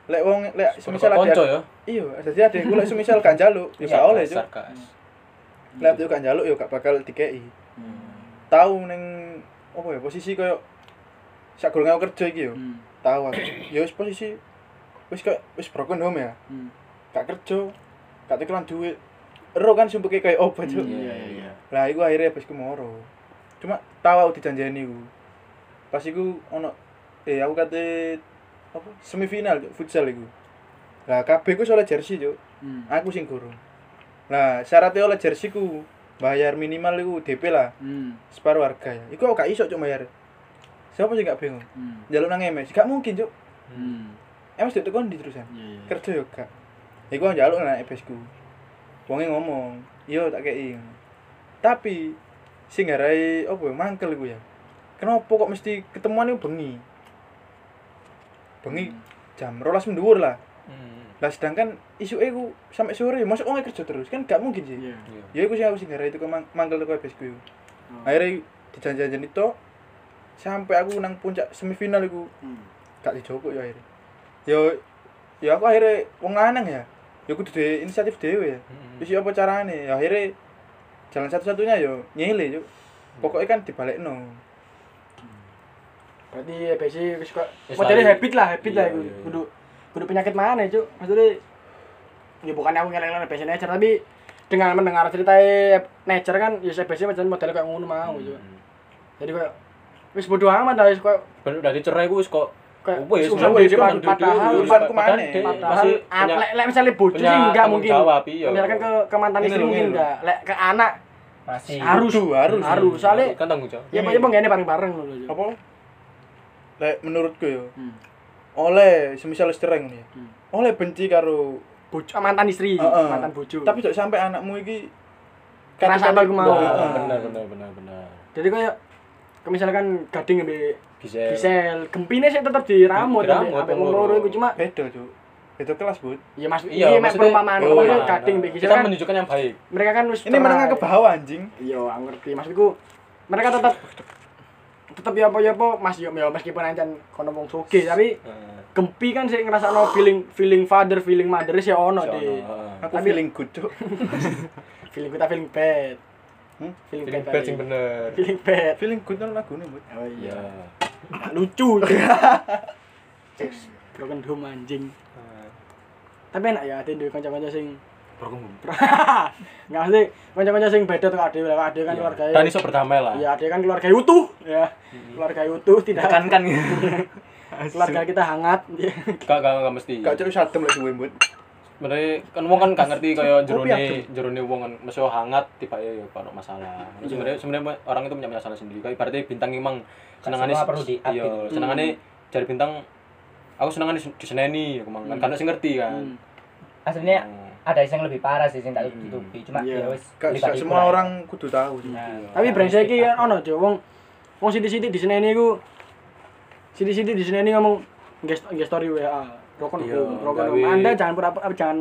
Lek 0.08 0.22
wong 0.24 0.52
lek 0.52 0.76
semisal 0.80 1.12
ada 1.12 1.44
ya. 1.44 1.60
iya, 1.88 2.04
dadi 2.24 2.40
adekku 2.44 2.72
lek 2.76 2.88
semisal 2.88 3.20
gak 3.24 3.36
njaluk, 3.40 3.72
ya 3.80 3.86
gak 3.88 4.04
oleh, 4.04 4.24
Cuk. 4.24 4.36
Dasar, 4.36 4.48
gas. 4.52 4.80
Lek 5.80 5.90
adekku 5.96 6.10
gak 6.12 6.22
njaluk 6.24 6.44
ya 6.44 6.54
gak 6.56 6.72
bakal 6.72 7.00
dikei. 7.00 7.40
Hmm. 7.76 8.20
Tahu 8.52 8.88
ning 8.88 9.02
apa 9.72 9.88
ya 9.94 10.00
posisi 10.02 10.36
koyo 10.36 10.60
sak 11.56 11.72
gurung 11.72 11.88
aku 11.88 12.08
kerja 12.12 12.24
iki 12.28 12.48
yo. 12.48 12.54
Hmm. 12.56 12.76
Tahu 13.00 13.32
aku. 13.32 13.40
Ya 13.72 13.80
wis 13.84 13.92
posisi 13.96 14.36
wis 15.08 15.20
koyo 15.24 15.40
wis 15.56 15.68
broken 15.72 16.00
home 16.04 16.20
ya. 16.20 16.32
Hmm. 16.52 16.68
Gak 17.14 17.24
kerja, 17.24 17.58
gak 18.28 18.36
tukeran 18.38 18.64
duit. 18.68 18.96
Ero 19.56 19.72
kan 19.72 19.88
sumpeke 19.88 20.20
kayak 20.20 20.38
opo, 20.38 20.60
Cuk. 20.62 20.84
Iya, 20.84 21.14
iya, 21.14 21.14
iya. 21.40 21.50
Lah 21.72 21.88
iku 21.88 22.04
akhirnya 22.04 22.30
bosku 22.30 22.52
moro. 22.52 23.00
Cuma 23.58 23.80
tahu 24.04 24.18
aku 24.28 24.38
dijanjeni 24.38 24.84
iku. 24.84 24.98
Pas 25.88 26.04
iku 26.04 26.36
ono 26.52 26.70
eh 27.24 27.40
aku 27.40 27.52
kate 27.56 27.84
apa 28.76 28.88
semifinal 29.00 29.58
Cuk, 29.64 29.72
futsal 29.72 30.04
iku. 30.06 30.24
Lah 31.08 31.24
kabeh 31.24 31.56
ku 31.56 31.64
oleh 31.64 31.88
jersey, 31.88 32.20
Cuk. 32.20 32.36
Hmm. 32.60 32.84
Aku 32.92 33.08
sing 33.08 33.24
gurung. 33.24 33.56
Lah 34.28 34.60
syaratnya 34.62 35.08
oleh 35.08 35.16
jersey 35.16 35.48
ku 35.48 35.80
bayar 36.20 36.58
minimal 36.58 36.94
iku 37.00 37.14
DP 37.24 37.48
lah, 37.48 37.72
Hmm. 37.80 38.18
separuh 38.34 38.66
harga 38.66 38.90
ya. 38.90 39.04
Iku 39.14 39.22
aku 39.24 39.38
gak 39.38 39.48
iso 39.54 39.64
cuk 39.64 39.78
bayar. 39.80 40.04
Siapa 40.98 41.14
sih 41.14 41.22
gak 41.22 41.38
bingung? 41.38 41.62
Hmm. 41.78 42.02
Jaluk 42.10 42.26
nang 42.26 42.42
MS, 42.42 42.74
gak 42.74 42.90
mungkin, 42.90 43.14
Cuk. 43.14 43.30
Hmm. 43.70 44.10
MS 44.58 44.82
itu 44.82 44.90
kon 44.90 45.06
di 45.06 45.14
terusan. 45.14 45.46
Iya, 45.54 45.78
iya. 45.78 45.80
Kerja 45.86 46.10
yo 46.18 46.24
Iku 47.08 47.24
aku 47.24 47.34
njaluk 47.34 47.58
nang 47.60 47.80
MS 47.80 48.02
ku. 48.04 48.16
Wonge 49.08 49.24
ngomong, 49.28 49.80
"Iya 50.04 50.28
tak 50.28 50.44
kei." 50.44 50.76
Tapi 51.64 52.12
sing 52.68 52.92
ngarai 52.92 53.48
apa 53.48 53.62
ya 53.64 53.72
mangkel 53.72 54.12
iku 54.12 54.28
ya. 54.28 54.38
Kenapa 55.00 55.24
kok 55.30 55.48
mesti 55.48 55.80
ketemuan 55.94 56.28
iku 56.28 56.48
bengi? 56.50 56.76
Bengi 58.60 58.92
jam 59.38 59.62
rolas 59.62 59.86
menduwur 59.88 60.18
lah. 60.20 60.36
Hmm. 60.68 61.08
Lah 61.18 61.30
sedangkan 61.32 61.78
isu 61.96 62.20
iku 62.20 62.52
sampai 62.70 62.92
sore, 62.92 63.24
masuk 63.24 63.48
wong 63.48 63.64
kerja 63.64 63.82
terus 63.82 64.06
kan 64.12 64.28
gak 64.28 64.42
mungkin 64.42 64.62
sih. 64.68 64.76
Iya. 64.76 64.94
Iya. 65.08 65.22
Ya 65.32 65.40
iku 65.48 65.54
sing 65.56 65.66
aku 65.66 65.78
sing 65.80 65.88
ngarai 65.88 66.12
itu 66.12 66.18
ke 66.20 66.26
mang- 66.28 66.50
mangkel 66.52 66.82
ke 66.84 66.92
MS 67.00 67.14
ku. 67.16 67.24
iku. 67.32 67.38
Oh. 67.88 68.02
Akhirnya 68.04 68.44
dijanjian 68.76 69.24
itu 69.24 69.46
sampai 70.38 70.76
aku 70.78 71.00
nang 71.00 71.16
puncak 71.18 71.48
semifinal 71.50 72.04
iku 72.04 72.28
Hmm. 72.44 72.60
gak 73.00 73.16
dijoko 73.16 73.48
ya 73.54 73.64
akhirnya. 73.64 73.84
Ya 74.44 74.58
ya 75.40 75.50
aku 75.56 75.64
akhirnya 75.64 76.04
wong 76.20 76.34
lanang 76.36 76.66
ya. 76.68 76.82
Ya 77.28 77.36
kudu 77.36 77.52
dhewe 77.52 77.84
inisiatif 77.84 78.16
dhewe 78.16 78.56
ya. 78.56 78.58
Hmm. 78.58 78.98
Wis 78.98 79.12
ya 79.12 79.20
apa 79.20 79.30
carane? 79.36 79.86
Ya 79.86 79.92
akhirnya 80.00 80.32
jalan 81.12 81.28
satu-satunya 81.28 81.76
yo 81.78 82.00
nyele 82.16 82.58
yo. 82.58 82.60
Pokoknya 83.20 83.46
kan 83.46 83.60
dibalekno. 83.68 84.24
Berarti 86.32 86.54
EBC 86.76 86.96
wis 87.20 87.30
kok 87.32 87.48
lari. 87.76 88.04
habit 88.04 88.32
lah, 88.36 88.46
habit 88.56 88.72
lah 88.76 88.84
Iya, 88.88 88.92
iku. 88.92 89.00
iya, 89.00 89.12
iya. 89.12 89.22
Kudu 89.24 89.40
kudu 89.96 90.04
penyakit 90.08 90.34
mana, 90.36 90.68
Cuk? 90.68 90.84
Maksudnya 91.00 91.26
ya 92.44 92.52
bukan 92.54 92.72
aku 92.76 92.88
ngeleng-ngeleng 92.94 93.48
nature 93.48 93.72
tapi 93.74 93.90
dengan 94.48 94.72
mendengar 94.72 95.04
cerita 95.12 95.34
nature 96.06 96.38
kan 96.40 96.52
ya 96.64 96.72
EBC 96.72 97.00
macam 97.08 97.28
model 97.28 97.50
kayak 97.52 97.66
ngono 97.68 97.86
mau, 97.88 98.14
Cuk. 98.20 98.36
Hmm. 98.36 98.58
Jadi 99.20 99.30
kayak 99.36 99.52
wis 100.16 100.24
bodo 100.28 100.48
amat 100.48 100.74
lah 100.76 100.88
wis 100.88 101.00
Ben 101.44 101.60
udah 101.60 101.72
dicerai 101.72 102.08
ku 102.08 102.20
wis 102.20 102.28
kok 102.28 102.52
kayak 102.78 102.98
susah 103.26 103.48
wis, 103.50 103.68
wis 103.68 104.00
padahal- 104.00 104.64
mana? 104.90 105.20
masih 105.60 105.92
ah, 106.08 106.24
lek 106.26 106.50
lek 106.54 106.66
misalnya 106.66 106.92
bojo 106.94 107.14
punya 107.14 107.28
sih 107.28 107.40
enggak 107.44 107.66
mungkin. 107.68 107.92
Misalkan 108.48 108.78
ke 108.78 108.90
ke 109.04 109.16
mantan 109.16 109.40
istri 109.44 109.62
mungkin 109.62 109.86
enggak. 109.92 110.14
Lek 110.22 110.38
ke 110.42 110.54
anak 110.54 110.92
Masih. 111.44 111.76
harus 111.80 112.12
harus. 112.12 112.60
harus 112.60 112.92
soalnya 112.96 113.26
kan 113.34 113.46
tanggung 113.46 113.68
jawab. 113.68 113.84
ya 113.88 114.00
Ini. 114.00 114.08
apa 114.08 114.28
ya 114.30 114.48
bareng-bareng 114.48 114.90
lho. 114.90 115.04
Apa? 115.26 115.42
Lek 116.78 116.96
menurutku 117.02 117.44
yo 117.44 117.64
Hmm. 117.74 117.92
oleh 118.54 119.14
semisal 119.14 119.50
cerai 119.50 119.82
ngono 119.82 119.94
ya. 119.94 120.06
Hmm. 120.14 120.28
Oleh 120.52 120.72
benci 120.72 121.06
karo 121.06 121.60
Bojo 121.88 122.12
ah, 122.12 122.20
mantan 122.20 122.44
istri, 122.46 122.76
mantan 122.76 123.32
bojo. 123.32 123.64
tapi 123.64 123.80
kok 123.80 123.96
sampai 123.96 124.20
anakmu 124.20 124.60
iki 124.60 124.92
Kerasa 125.80 126.10
apa 126.10 126.20
mau. 126.26 126.52
Benar 126.52 127.18
benar 127.22 127.44
benar 127.46 127.70
benar. 127.72 128.04
jadi 128.34 128.48
kayak 128.50 128.74
ke 129.40 129.48
misalkan 129.48 130.04
gading 130.10 130.42
ambil 130.42 130.76
Gisel. 130.98 131.30
Gisel, 131.32 131.78
gempine 131.88 132.26
sih 132.26 132.38
tetep 132.38 132.62
diramut 132.64 133.22
Diramut, 133.22 133.54
ambek 133.54 133.74
wong 133.74 133.80
wong 133.80 133.90
loro. 133.90 134.02
loro 134.08 134.14
iku 134.18 134.28
cuma 134.30 134.50
beda, 134.52 134.84
Cuk. 134.88 135.10
Beda 135.54 135.74
kelas, 135.74 135.98
Bud. 135.98 136.18
ya 136.34 136.46
mas 136.46 136.62
Iya, 136.62 136.70
iya 136.70 136.86
mek 136.92 137.10
maksudnya- 137.10 137.18
perumpamaan 137.20 137.60
oh, 137.64 137.82
nah. 137.82 138.18
mbek 138.18 138.50
Gisel 138.52 138.62
Kita 138.62 138.72
kan 138.72 138.84
menunjukkan 138.84 139.14
yang 139.16 139.26
baik. 139.26 139.52
mereka 139.68 139.90
kan 139.92 140.04
wis 140.08 140.20
Ini 140.22 140.38
menengah 140.38 140.66
ke 140.68 140.76
bawah 140.76 141.10
anjing. 141.10 141.42
Iya, 141.58 141.78
aku 141.80 142.02
ngerti. 142.04 142.30
Maksudku 142.32 142.66
mereka 143.26 143.48
tetap 143.52 143.74
tetap 144.88 145.14
ya 145.14 145.26
apa 145.26 145.38
ya 145.38 145.52
apa 145.52 145.78
Mas 145.78 145.94
yo 145.96 146.10
ya 146.10 146.26
meskipun 146.26 146.58
ancen 146.60 146.98
kono 147.10 147.30
wong 147.30 147.46
sugih 147.46 147.86
tapi 147.86 148.18
Heeh. 148.18 148.58
gempi 148.72 149.08
kan 149.12 149.26
sih 149.26 149.38
ngrasakno 149.38 149.90
feeling 149.92 150.26
feeling 150.28 150.62
father, 150.64 150.98
feeling 150.98 151.26
mother 151.26 151.54
sih 151.58 151.70
ono 151.70 152.02
heeh. 152.02 152.42
Aku 152.80 152.90
Tapi- 152.92 153.06
feeling 153.06 153.28
good, 153.30 153.46
Cuk. 153.52 153.70
Feeling 154.90 155.10
kita 155.12 155.26
feeling 155.26 155.46
bad. 155.48 155.94
Hmm? 156.58 156.72
Feeling, 156.88 157.06
Feeling 157.06 157.22
bad. 157.22 157.32
bad 157.32 157.42
sing 157.44 157.54
bener. 157.54 158.10
Feeling 158.12 158.38
bad. 158.40 158.72
Feeling 158.76 159.00
good 159.00 159.18
kan 159.20 159.30
lagune, 159.30 159.62
Bud. 159.64 159.82
Oh 159.92 160.06
Iya. 160.08 160.38
Iya. 161.08 161.28
Lucu. 161.32 161.70
Broken 163.94 164.20
home 164.22 164.44
anjing. 164.46 164.84
Tapi 166.28 166.44
enak 166.44 166.64
ya 166.68 166.74
ati 166.78 166.94
duwe 166.94 167.08
kanca-kanca 167.08 167.48
sing 167.48 167.74
Broken 168.18 168.38
home. 168.42 168.56
Enggak 169.70 169.82
mesti 169.88 170.02
kanca-kanca 170.34 170.68
sing 170.68 170.82
beda 170.84 171.06
tuh 171.08 171.18
ade, 171.18 171.38
lah 171.42 171.70
ade 171.70 171.80
kan 171.82 171.94
Iya. 171.94 172.00
keluarga. 172.02 172.22
Dan 172.34 172.44
iso 172.46 172.58
berdamai 172.60 172.98
lah. 173.00 173.14
Iya, 173.16 173.28
ade 173.34 173.46
kan 173.48 173.60
keluarga 173.62 173.88
utuh 173.88 174.24
ya. 174.44 174.64
Keluarga 175.14 175.40
utuh 175.48 175.78
tidak 175.80 176.04
Tekankan 176.06 176.42
keluarga 177.72 178.00
kita 178.04 178.22
hangat. 178.22 178.60
Gak 179.24 179.38
gak 179.40 179.52
gak 179.64 179.74
mesti. 179.74 179.94
Gak 180.04 180.14
cuk 180.20 180.30
sadem 180.30 180.62
lek 180.62 180.72
suwe, 180.76 180.92
Bud. 180.94 181.12
Sebenarnya 181.78 182.18
kan 182.34 182.42
wong 182.42 182.58
kan 182.58 182.70
gak 182.74 182.88
ngerti 182.90 183.14
kaya 183.14 183.46
jerone 183.46 184.02
jerone 184.10 184.40
wong 184.42 184.60
kan 184.66 184.72
mesti 184.82 184.98
hangat 184.98 185.46
tiba 185.62 185.78
ya 185.78 186.02
ya 186.02 186.06
kalau 186.10 186.34
masalah. 186.34 186.82
Sebenarnya 187.06 187.38
sebenarnya 187.38 187.78
orang 187.86 188.10
itu 188.10 188.14
punya 188.18 188.26
masalah 188.26 188.58
sendiri. 188.58 188.82
Kayak 188.82 188.98
ibaratnya 188.98 189.22
bintang 189.30 189.50
emang 189.54 189.78
senengane 190.18 190.52
perlu 190.58 190.82
di-up 190.82 191.14
iya, 191.14 191.22
gitu. 191.22 191.54
senengane 191.54 191.86
cari 192.34 192.44
bintang 192.50 192.82
aku 193.54 193.70
senengane 193.70 193.98
diseneni 194.18 194.82
aku 194.82 194.90
mang 194.90 195.06
kan 195.06 195.22
karena 195.22 195.34
sing 195.38 195.46
ngerti 195.46 195.78
kan. 195.78 196.02
Hmm. 196.02 196.14
Aslinya 196.82 197.22
Hmm. 197.22 197.46
ada 197.62 197.84
yang 197.84 198.02
lebih 198.02 198.18
parah 198.18 198.50
sih 198.50 198.58
sing 198.58 198.74
tak 198.74 198.90
tutupi. 198.90 199.46
Cuma 199.46 199.62
Iya. 199.62 199.86
ya 199.86 199.86
wis 199.94 200.02
semua 200.58 200.82
orang 200.90 201.22
kudu 201.30 201.46
tahu 201.46 201.78
sih. 201.78 201.94
Nah, 201.94 202.34
Tapi 202.34 202.50
brengsek 202.50 202.90
iki 202.90 203.06
kan 203.06 203.14
ono, 203.22 203.38
Cuk. 203.38 203.54
Wong 203.54 203.78
wong 204.42 204.50
sithik-sithik 204.50 204.90
di 204.90 204.98
seneni 204.98 205.30
iku 205.30 205.62
sithik-sithik 206.74 207.14
di 207.14 207.22
seneni 207.22 207.54
ngomong 207.54 207.82
nge 208.26 208.66
story 208.66 208.90
WA. 208.90 209.22
Broken 209.58 209.78
Iya, 209.82 209.94
home, 209.96 210.16
broken 210.20 210.44
gawe- 210.44 210.54
home. 210.54 210.70
Anda 210.70 210.90
jangan 210.94 211.12
pura 211.12 211.28
apa 211.28 211.50
jangan 211.52 211.78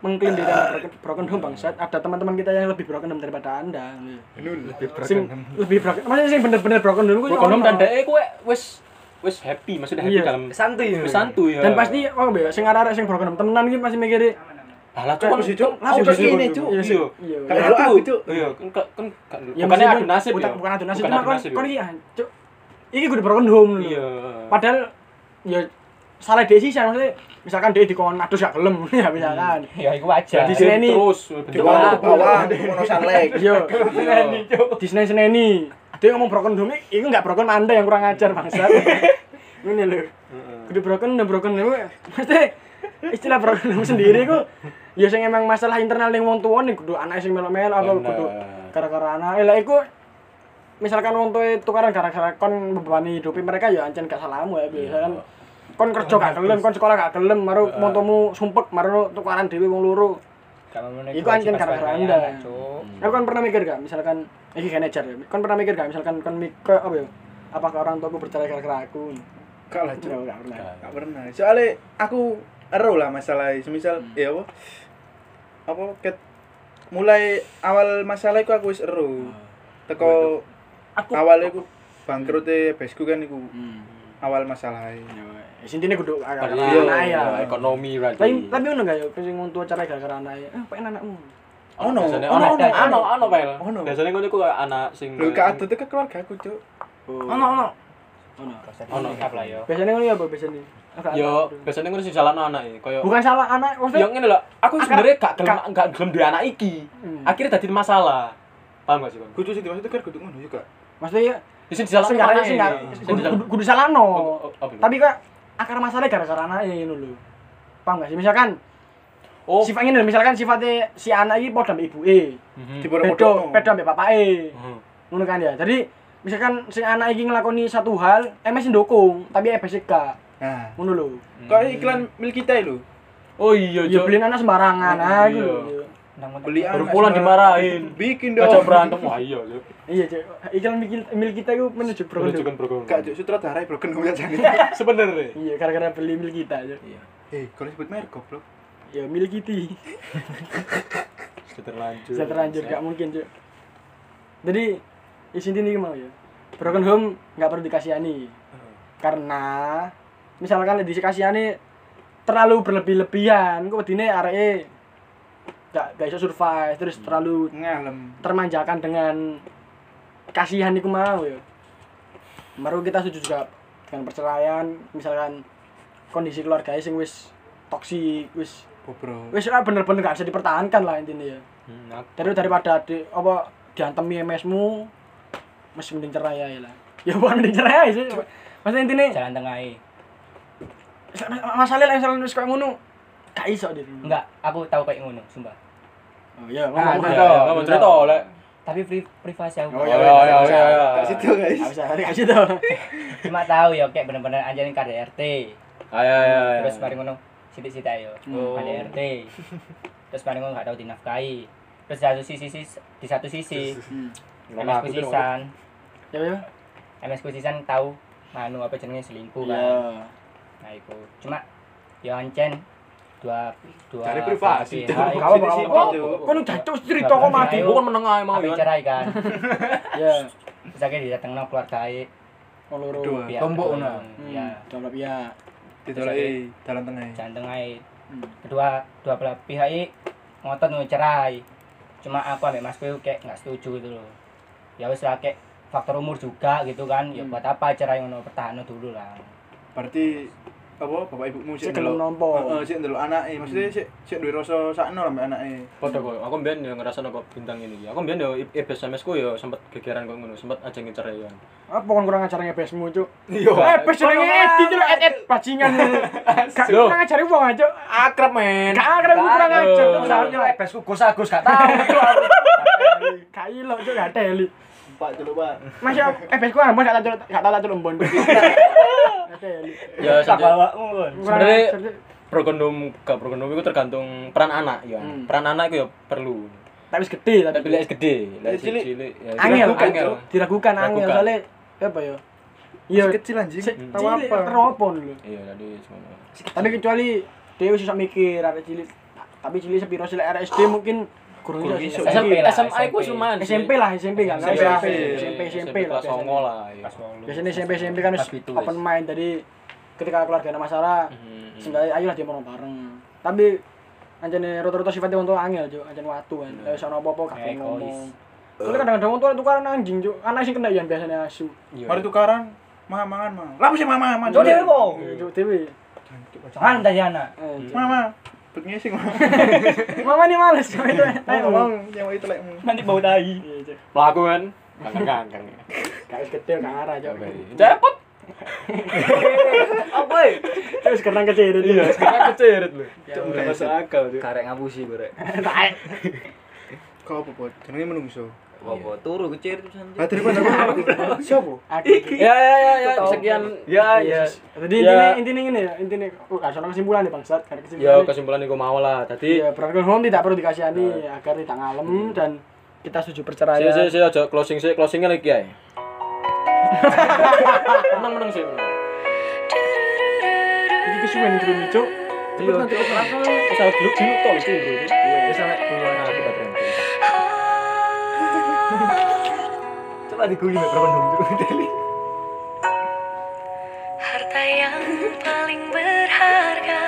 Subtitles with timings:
[0.00, 1.74] mengklaim diri Anda broken, broken home bangsat.
[1.76, 3.98] Ada teman-teman kita yang lebih broken home daripada Anda.
[4.32, 6.02] Lebih Sing lebih broken.
[6.02, 8.80] Maksudnya sing bener-bener broken home Broken home dan dhek kuwi wis
[9.20, 10.24] wis happy, maksudnya happy Iya.
[10.24, 10.96] dalam santuy.
[10.96, 11.60] wis santuy ya.
[11.60, 14.22] Dan pasti oh be sing arek-arek sing broken home temenan iki masih mikir
[14.90, 15.78] Alah cuk, sih, Cuk.
[15.78, 16.66] langsung sih ini, Cuk.
[16.68, 16.98] Iya, sih.
[17.22, 17.38] Iya.
[17.38, 17.38] Iya.
[17.46, 17.68] Iya.
[17.70, 18.20] lu aku, Cuk.
[18.26, 20.56] Iya, kan kan kan kan- Ya meskipun- adu nasib bukan, ya.
[20.58, 21.84] bukan adu nasib Bukan cuma kon kon ya.
[21.86, 22.28] iki cuk
[22.90, 23.86] iki kudu broken home lho.
[23.86, 24.06] Iya.
[24.50, 24.78] Padahal
[25.46, 25.60] ya
[26.20, 29.60] salah desi sih maksudnya misalkan dia dikon adus gak gelem ya misalkan.
[29.74, 30.44] Ya iku wajar.
[30.44, 30.92] Jadi seneni.
[30.92, 33.32] terus Di bawah mono sunlight.
[33.40, 33.56] Iya.
[33.66, 34.38] seneni,
[34.76, 35.48] Di seneni seneni.
[36.00, 38.68] Dia ngomong broken home itu enggak broken anda yang kurang ajar bangsat.
[39.66, 40.08] Ini lho.
[40.68, 42.56] Kudu broken dan broken home mesti
[43.12, 44.38] istilah broken home sendiri ku
[44.96, 48.24] ya sing emang masalah internal ning wong tuwa nih kudu anak sing melo-melo apa kudu
[48.72, 49.80] gara-gara anak lah iku
[50.80, 54.96] misalkan wong tuwa tukaran gara-gara kon membebani hidupi mereka ya ancen gak salahmu ya biasa
[55.00, 55.12] kan
[55.80, 59.64] kon kerja gak gelem kon sekolah gak gelem maru wong tuamu sumpek maru tukaran dhewe
[59.64, 60.20] wong loro
[60.70, 62.14] Gak Iku anjen gara-gara Anda.
[62.30, 63.02] anak, Cuk.
[63.02, 64.22] Aku kan pernah mikir gak, misalkan
[64.54, 65.18] iki kan ejar ya.
[65.26, 67.06] Kon pernah mikir gak, misalkan kon mikir apa ya?
[67.50, 69.10] Apakah orang tuaku bercerai gara-gara aku?
[69.66, 70.14] Gak lah, Cuk.
[70.14, 70.56] Enggak pernah.
[70.78, 71.22] Gak pernah.
[71.34, 72.38] Soalnya aku
[72.70, 74.42] ero lah masalah semisal ya apa?
[75.66, 76.16] Apa ket
[76.94, 79.26] mulai awal masalah iku aku wis ero.
[79.90, 80.38] Teko
[80.94, 81.66] Aku awalnya iku
[82.06, 83.82] bangkrute besku kan iku Hmm.
[84.22, 84.94] awal masalah.
[84.94, 85.26] Ya,
[85.62, 87.20] sintine kudu gara-gara Iya, anak ya.
[87.42, 88.16] ekonomi berarti.
[88.16, 90.48] Tapi tapi ngono gak ya, sing wong tua cerai gara-gara anak ya.
[90.50, 91.16] Eh, pengen anakmu.
[91.80, 93.50] Ono, ono, ono, ono, ono, ono, Pel.
[93.58, 93.78] Ono.
[93.82, 96.58] Biasanya ngono iku anak sing Lho gak ada ke keluarga aku, Cuk.
[97.08, 97.66] Ono ono.
[98.36, 98.52] Ono.
[98.62, 99.08] Proses Ono.
[99.10, 99.60] sikap lah yo.
[99.64, 100.62] Biasanya ngono ya apa biasanya?
[100.90, 104.26] Agak Yo, biasanya ngono sing salahno anak iki, koyo Bukan salah anak, Yo maksudnya ngene
[104.26, 106.72] lho, aku sebenarnya gak gelem Kak- gak gelem duwe anak iki.
[107.00, 107.22] Hmm.
[107.22, 108.32] Akhirnya dadi masalah.
[108.82, 109.30] Paham gak sih, Kon?
[109.34, 110.60] Kudu sing dimaksud kan kudu ngono juga.
[110.98, 112.10] maksudnya ya Di sini disalahno
[112.42, 114.02] sing disalahno- kudu- kudu salahno.
[114.02, 115.14] Oh, oh, oh, Tapi kok
[115.60, 117.12] akar masalahnya gara-gara anaknya ini lho.
[117.82, 118.16] Paham gak sih?
[118.16, 118.56] Misalkan
[119.44, 122.40] oh, sifatnya lho, misalkan sifatnya si anak ini padha mbek ibuke.
[122.56, 122.80] Mhm.
[122.80, 123.30] Bedo, Dipodo-podo.
[123.52, 124.24] beda mbek bapake.
[124.50, 124.76] Mhm.
[125.10, 125.52] Ngono kan ya.
[125.54, 125.76] Jadi
[126.20, 130.16] misalkan si anak iki nglakoni satu hal, MS ndukung, tapi EBS gak.
[130.40, 131.06] Nah, Ngono lho.
[131.44, 132.80] kok iklan milik kita lho.
[133.36, 134.04] Oh iya, Ya Cok.
[134.04, 135.32] beliin anak sembarangan ah Iya.
[135.32, 135.84] gitu.
[136.20, 137.56] Beli Baru anak pulang sembarang.
[137.56, 137.82] dimarahin.
[137.96, 138.64] Bikin Gak dong.
[138.68, 138.98] berantem.
[139.00, 139.62] Wah iya, Cok.
[139.88, 140.22] Iya, Cuk.
[140.52, 140.74] Iklan
[141.16, 142.26] milik, kita itu menuju broken.
[142.28, 142.80] Menunjukkan program.
[142.84, 144.38] Gak Cuk, sutradara broken home aja nih.
[144.78, 145.28] Sebenarnya.
[145.32, 146.76] Iya, gara-gara beli milik kita aja.
[147.30, 148.42] Eh, kalau sebut merek goblok.
[148.90, 149.54] Ya milik kita.
[151.54, 152.12] Sudah terlanjur.
[152.12, 153.26] Bisa terlanjur gak mungkin, Cuk.
[154.40, 154.64] Jadi
[155.36, 156.08] isi ini mau ya.
[156.56, 157.06] Broken home
[157.38, 158.28] nggak perlu dikasihani.
[159.00, 159.42] Karena
[160.42, 161.56] misalkan dikasihani
[162.28, 164.79] terlalu berlebih-lebihan, kok wedine areke
[165.70, 168.18] gak gak iso survive terus terlalu Ngalem.
[168.20, 169.16] termanjakan dengan
[170.34, 171.38] kasihan iku mau ya.
[172.58, 173.40] Baru kita setuju juga
[173.86, 175.42] dengan perceraian, misalkan
[176.10, 177.30] kondisi keluarga sing wis
[177.70, 179.30] toksik, wis Bobrok.
[179.30, 181.40] wis ora bener-bener gak bisa dipertahankan lah intinya ya.
[181.70, 183.46] Hmm, Dari daripada di apa
[183.78, 184.82] diantemi MS-mu
[185.78, 186.74] masih mending cerai aja lah.
[187.08, 188.04] Ya bukan mending cerai sih.
[188.60, 189.56] Maksudnya intinya Jalan tengah
[191.56, 192.76] masalah lah misalnya wis kayak ngono
[193.32, 193.84] gak iso dia.
[193.84, 195.54] Enggak, aku tahu kayak ngono, sumpah.
[196.36, 197.04] Oh iya, Ah, ngomong.
[197.04, 197.24] Ya, Cerita.
[197.26, 198.20] ya, kamu cerita oleh.
[198.60, 199.72] Tapi pri privasi aku.
[199.72, 200.86] Oh iya, iya, iya, iya.
[200.94, 201.58] Gak situ, guys.
[201.58, 202.46] Gak bisa, gak tuh.
[203.28, 205.20] Cuma tahu ya kayak bener-bener anjing KDRT.
[205.90, 206.60] Ayo, ayo, ayo.
[206.64, 207.14] Terus mari ngono
[207.50, 208.10] sithik-sithik ayo.
[208.30, 208.54] Oh.
[208.54, 208.98] KDRT.
[210.08, 211.36] Terus mari ngono gak tahu dinafkahi.
[211.86, 212.46] Terus di satu sisi
[213.00, 214.08] di satu sisi Hmm.
[214.50, 215.38] MS Ngomong tuh, kusisan.
[216.10, 216.36] Ya ya.
[217.02, 217.94] MS kusisan tahu
[218.30, 219.58] manu apa jenenge selingkuh kan.
[219.58, 220.02] Iya.
[220.60, 221.38] Nah itu cuma
[222.00, 222.54] ya ancen
[223.20, 223.52] dua
[223.88, 225.82] dua Cari privasi, pihak itu Sini, apa?
[225.84, 226.18] sini, Cuk.
[226.20, 227.56] Kau nu jatuh cerita kok mati.
[227.60, 228.56] Bukan menengah emang Habis ya.
[228.56, 229.04] cerai kan.
[230.00, 230.14] Ya.
[230.66, 232.02] Terus akhirnya didatengno keluarga e.
[232.68, 232.98] Wong loro.
[233.00, 233.20] Dua.
[233.24, 233.98] pihak Tombok, nah.
[233.98, 235.14] Hmm, Ya, Dalam ya.
[235.82, 237.04] Ditolaki dalam tengah.
[237.12, 237.72] jalan tengah e.
[238.08, 238.26] Hmm.
[238.40, 238.68] kedua
[239.00, 239.82] dua belah pihak e
[240.40, 241.38] ngotot mau cerai
[242.00, 244.08] cuma aku ambek masku kayak nggak setuju gitu loh
[244.74, 247.28] ya wes lah kayak faktor umur juga gitu kan ya Hmm.
[247.28, 249.14] buat apa cerai ngono pertahanan dulu lah
[249.70, 250.26] Berarti
[250.80, 252.00] apa bapak ibumu Sik ndelok.
[252.00, 252.28] nampa.
[252.40, 253.36] Heeh, sik ndelok anake.
[253.36, 255.52] Maksudnya sik sik duwe rasa sakno lah mbek anake.
[255.76, 256.16] Padha kok.
[256.24, 257.84] Aku mbiyen yo ngerasa kok bintang ini.
[257.84, 261.34] Aku mbiyen yo SMS ku yo sempet gegeran kok ngono, sempet aja ngeceraian.
[261.68, 263.06] Apa kon kurang ajarnya besmu, Cuk?
[263.28, 263.52] Iya.
[263.52, 265.70] Eh, bes jenenge Edi Cuk, et bajingan.
[266.56, 267.66] Gak kurang ajari wong aja.
[267.86, 268.72] Akrab men.
[268.72, 269.86] Gak akrab ku kurang ajar.
[270.00, 271.68] Soalnya lah bes Gus Agus gak tahu.
[273.36, 274.48] Gak ilo, Cuk, gak teli.
[275.00, 275.54] Pak dulu, Pak.
[275.80, 277.40] Masih eh besku ambon gak tak gak
[277.72, 277.96] embon.
[277.96, 279.72] Gak teli.
[279.96, 280.20] Ya
[280.76, 281.12] kon.
[281.16, 281.96] Kurang Sebenarnya-
[282.28, 285.00] prokondom gak prokondom itu tergantung peran anak ya.
[285.00, 285.24] Hmm.
[285.24, 286.46] Peran anak itu ya perlu.
[286.90, 290.08] Tapi gede Tapi lek gede, lek Lek cilik, cilik ya Angel, diragukan, angel.
[290.28, 291.36] Diragukan angel soalnya
[291.80, 292.16] apa ya?
[292.90, 293.62] Iya, kecil anjing.
[293.62, 294.36] sik Tahu apa?
[294.42, 295.14] teropon lho.
[295.22, 296.18] Iya, tadi semuanya.
[296.50, 297.06] Tapi kecuali
[297.56, 298.88] dia wis iso mikir arek cilik.
[299.40, 301.06] Tapi cilik sepiro sih arek SD mungkin
[301.40, 301.76] kurang iso.
[301.78, 302.00] iso.
[302.00, 302.10] sih.
[302.10, 302.88] SMP lah, SMA SMP.
[302.88, 303.46] ku lumayan sih.
[303.46, 304.36] SMP lah, SMP kan.
[304.38, 305.88] SMP, SMP, SMP, SMP, SMP lah.
[305.90, 306.24] kelas biasanya.
[306.24, 306.58] 9 lah.
[306.68, 306.88] iya.
[307.22, 308.12] Biasanya SMP, SMP kan
[308.54, 309.04] open mind.
[309.06, 309.28] Jadi
[309.96, 311.58] ketika keluarga ada masalah, Hmm, hmm.
[311.58, 312.74] seenggaknya ayolah dia mau bareng.
[313.20, 313.44] Tapi
[314.18, 315.84] anjane rata-rata sifatnya untuk angel, Cuk.
[315.84, 316.52] Anjane watu kan.
[316.52, 316.62] Iya.
[316.62, 317.56] Lah wis ana apa-apa gak Egois.
[317.56, 317.98] ngomong.
[318.56, 320.16] Soalnya kadang-kadang tua tukaran anjing, Cuk.
[320.20, 321.48] Anak sing kena yang biasanya asu.
[321.70, 321.84] Iya.
[321.84, 322.52] Mari tukaran.
[322.88, 323.44] Ma mangan, Ma.
[323.56, 324.26] Lah sih mama, mama.
[324.28, 324.88] Cok dhewe kok.
[325.16, 325.58] Cuk dewe.
[326.50, 327.70] Jangan tadi anak Eh.
[327.70, 328.10] Mama.
[328.50, 329.02] Bet ngising, Ma.
[330.10, 331.02] Mama nih males sama itu.
[331.06, 332.58] Ayo ngomong yang itu lekmu.
[332.66, 333.74] nanti bau tai Iya.
[333.94, 334.42] Pelaku kan.
[334.80, 335.44] Kangkang kangkang.
[336.18, 337.14] Wis gede gak arah, Cuk.
[337.54, 337.94] Cepet.
[339.94, 340.32] Apa ya?
[340.82, 341.60] Terus kenang kecil itu.
[341.62, 342.86] Iya, sekarang keceret lho.
[343.06, 344.02] Cuk, enggak masuk akal.
[344.18, 345.10] Karek ngapusi korek.
[347.06, 347.52] Kau apa, Pot?
[347.66, 348.30] Jenenge menungso.
[348.60, 349.88] Apa turu kecil pisan.
[349.96, 350.80] Lah daripada aku.
[351.18, 351.52] Siapa?
[351.56, 352.12] Aku.
[352.12, 353.40] Ya ya ya ya, sekian.
[353.64, 354.22] Ya ya.
[354.52, 355.16] Jadi Ya.
[355.16, 358.04] intinya intinya ini ya, intinya oh, ada kesimpulan nih bangsat, gak ada Ya kesimpulan.
[358.04, 359.08] kesimpulan iku mau lah.
[359.08, 362.30] Dadi Iya, broken home tidak perlu dikasihani agar tidak ngalem dan
[362.80, 363.72] kita setuju si perceraian.
[363.72, 365.40] si si aja closing sih, closingnya lagi ya.
[367.96, 368.44] Menang menang sih.
[370.80, 371.86] Iki kesuwen iki cuk.
[372.40, 374.52] Iya, nanti langsung asal dulu dulu tol itu,
[383.96, 384.76] Harta yang
[385.18, 386.82] paling berharga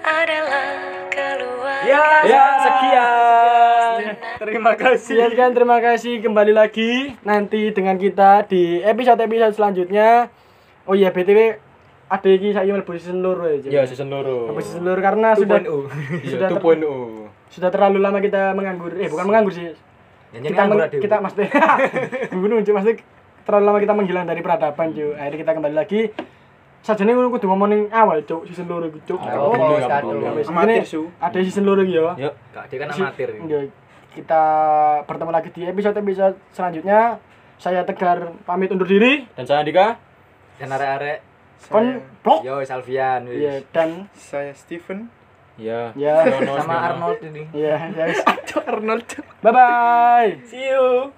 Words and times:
adalah 0.00 0.68
keluarga. 1.08 1.84
Ya, 1.84 2.04
Ya, 2.22 2.44
sekian. 2.58 3.96
Terima 4.38 4.72
kasih. 4.74 5.16
Sekian 5.18 5.32
kan 5.34 5.50
terima 5.52 5.78
kasih 5.78 6.20
kembali 6.20 6.52
lagi 6.52 7.12
nanti 7.20 7.70
dengan 7.70 7.96
kita 7.96 8.46
di 8.46 8.80
episode-episode 8.80 9.52
selanjutnya. 9.52 10.32
Oh 10.84 10.92
iya 10.92 11.08
BTW 11.08 11.60
ada 12.08 12.26
iki 12.26 12.50
saya 12.50 12.66
mlebu 12.66 12.90
season 12.94 13.20
loro 13.20 13.44
ya. 13.46 13.56
Cuk. 13.58 13.70
Ya, 13.70 13.82
season 13.84 14.08
loro. 14.08 14.48
Mlebu 14.48 14.60
season 14.60 14.82
loro 14.82 15.00
karena 15.00 15.28
sudah 15.34 15.60
Iya, 15.60 16.30
sudah 16.30 16.48
ter- 16.48 16.56
2.0. 16.58 17.28
sudah 17.48 17.68
terlalu 17.68 17.98
lama 17.98 18.18
kita 18.18 18.52
menganggur. 18.52 18.96
Eh 18.96 19.06
bukan 19.06 19.24
menganggur 19.26 19.52
sih. 19.52 19.76
Kita 20.32 20.62
meng- 20.64 21.02
kita 21.02 21.14
maksudnya 21.18 21.48
bunuh 22.40 22.62
cuy 22.62 22.72
maksudnya 22.72 22.96
terlalu 23.42 23.64
lama 23.66 23.78
kita 23.82 23.94
menghilang 23.96 24.26
dari 24.26 24.40
peradaban 24.40 24.94
cuy 24.94 25.10
akhirnya 25.14 25.38
kita 25.42 25.52
kembali 25.58 25.74
lagi. 25.74 26.00
Sajane 26.80 27.12
ngono 27.12 27.28
kudu 27.28 27.44
ngomongin 27.44 27.92
awal 27.92 28.24
cuk 28.24 28.48
season 28.48 28.64
loro 28.64 28.88
iki 28.88 29.04
cuk. 29.04 29.20
Oh, 29.20 29.52
ya, 29.52 30.00
Amatir, 30.48 30.80
Su. 30.88 31.12
ada 31.20 31.36
season 31.36 31.68
loro 31.68 31.84
iki 31.84 31.92
ya 31.92 32.16
Yuk. 32.16 32.32
Kak, 32.56 32.72
dia 32.72 32.78
kan 32.80 32.88
amatir. 32.88 33.28
Kita 34.10 34.42
bertemu 35.04 35.30
lagi 35.30 35.48
di 35.52 35.62
episode-episode 35.68 36.40
selanjutnya. 36.56 37.20
Saya 37.60 37.84
Tegar 37.84 38.32
pamit 38.48 38.72
undur 38.72 38.88
diri. 38.88 39.28
Dan 39.36 39.44
saya 39.44 39.60
Andika. 39.60 40.00
Dan 40.56 40.72
arek-arek 40.72 41.18
kon 41.68 42.00
blok. 42.24 42.40
Yo 42.40 42.64
Salvian 42.64 43.28
iya 43.28 43.60
dan 43.76 44.08
Saya 44.16 44.56
Steven. 44.56 45.19
Ya. 45.60 45.92
ya 45.92 46.24
Sama. 46.56 46.76
Arnold 46.88 47.20
ini. 47.20 47.44
ya 47.52 47.92
wis. 48.08 48.24
Arnold. 48.64 49.08
bye 49.44 49.52
bye 49.52 50.40
See 50.48 50.72
you. 50.72 51.12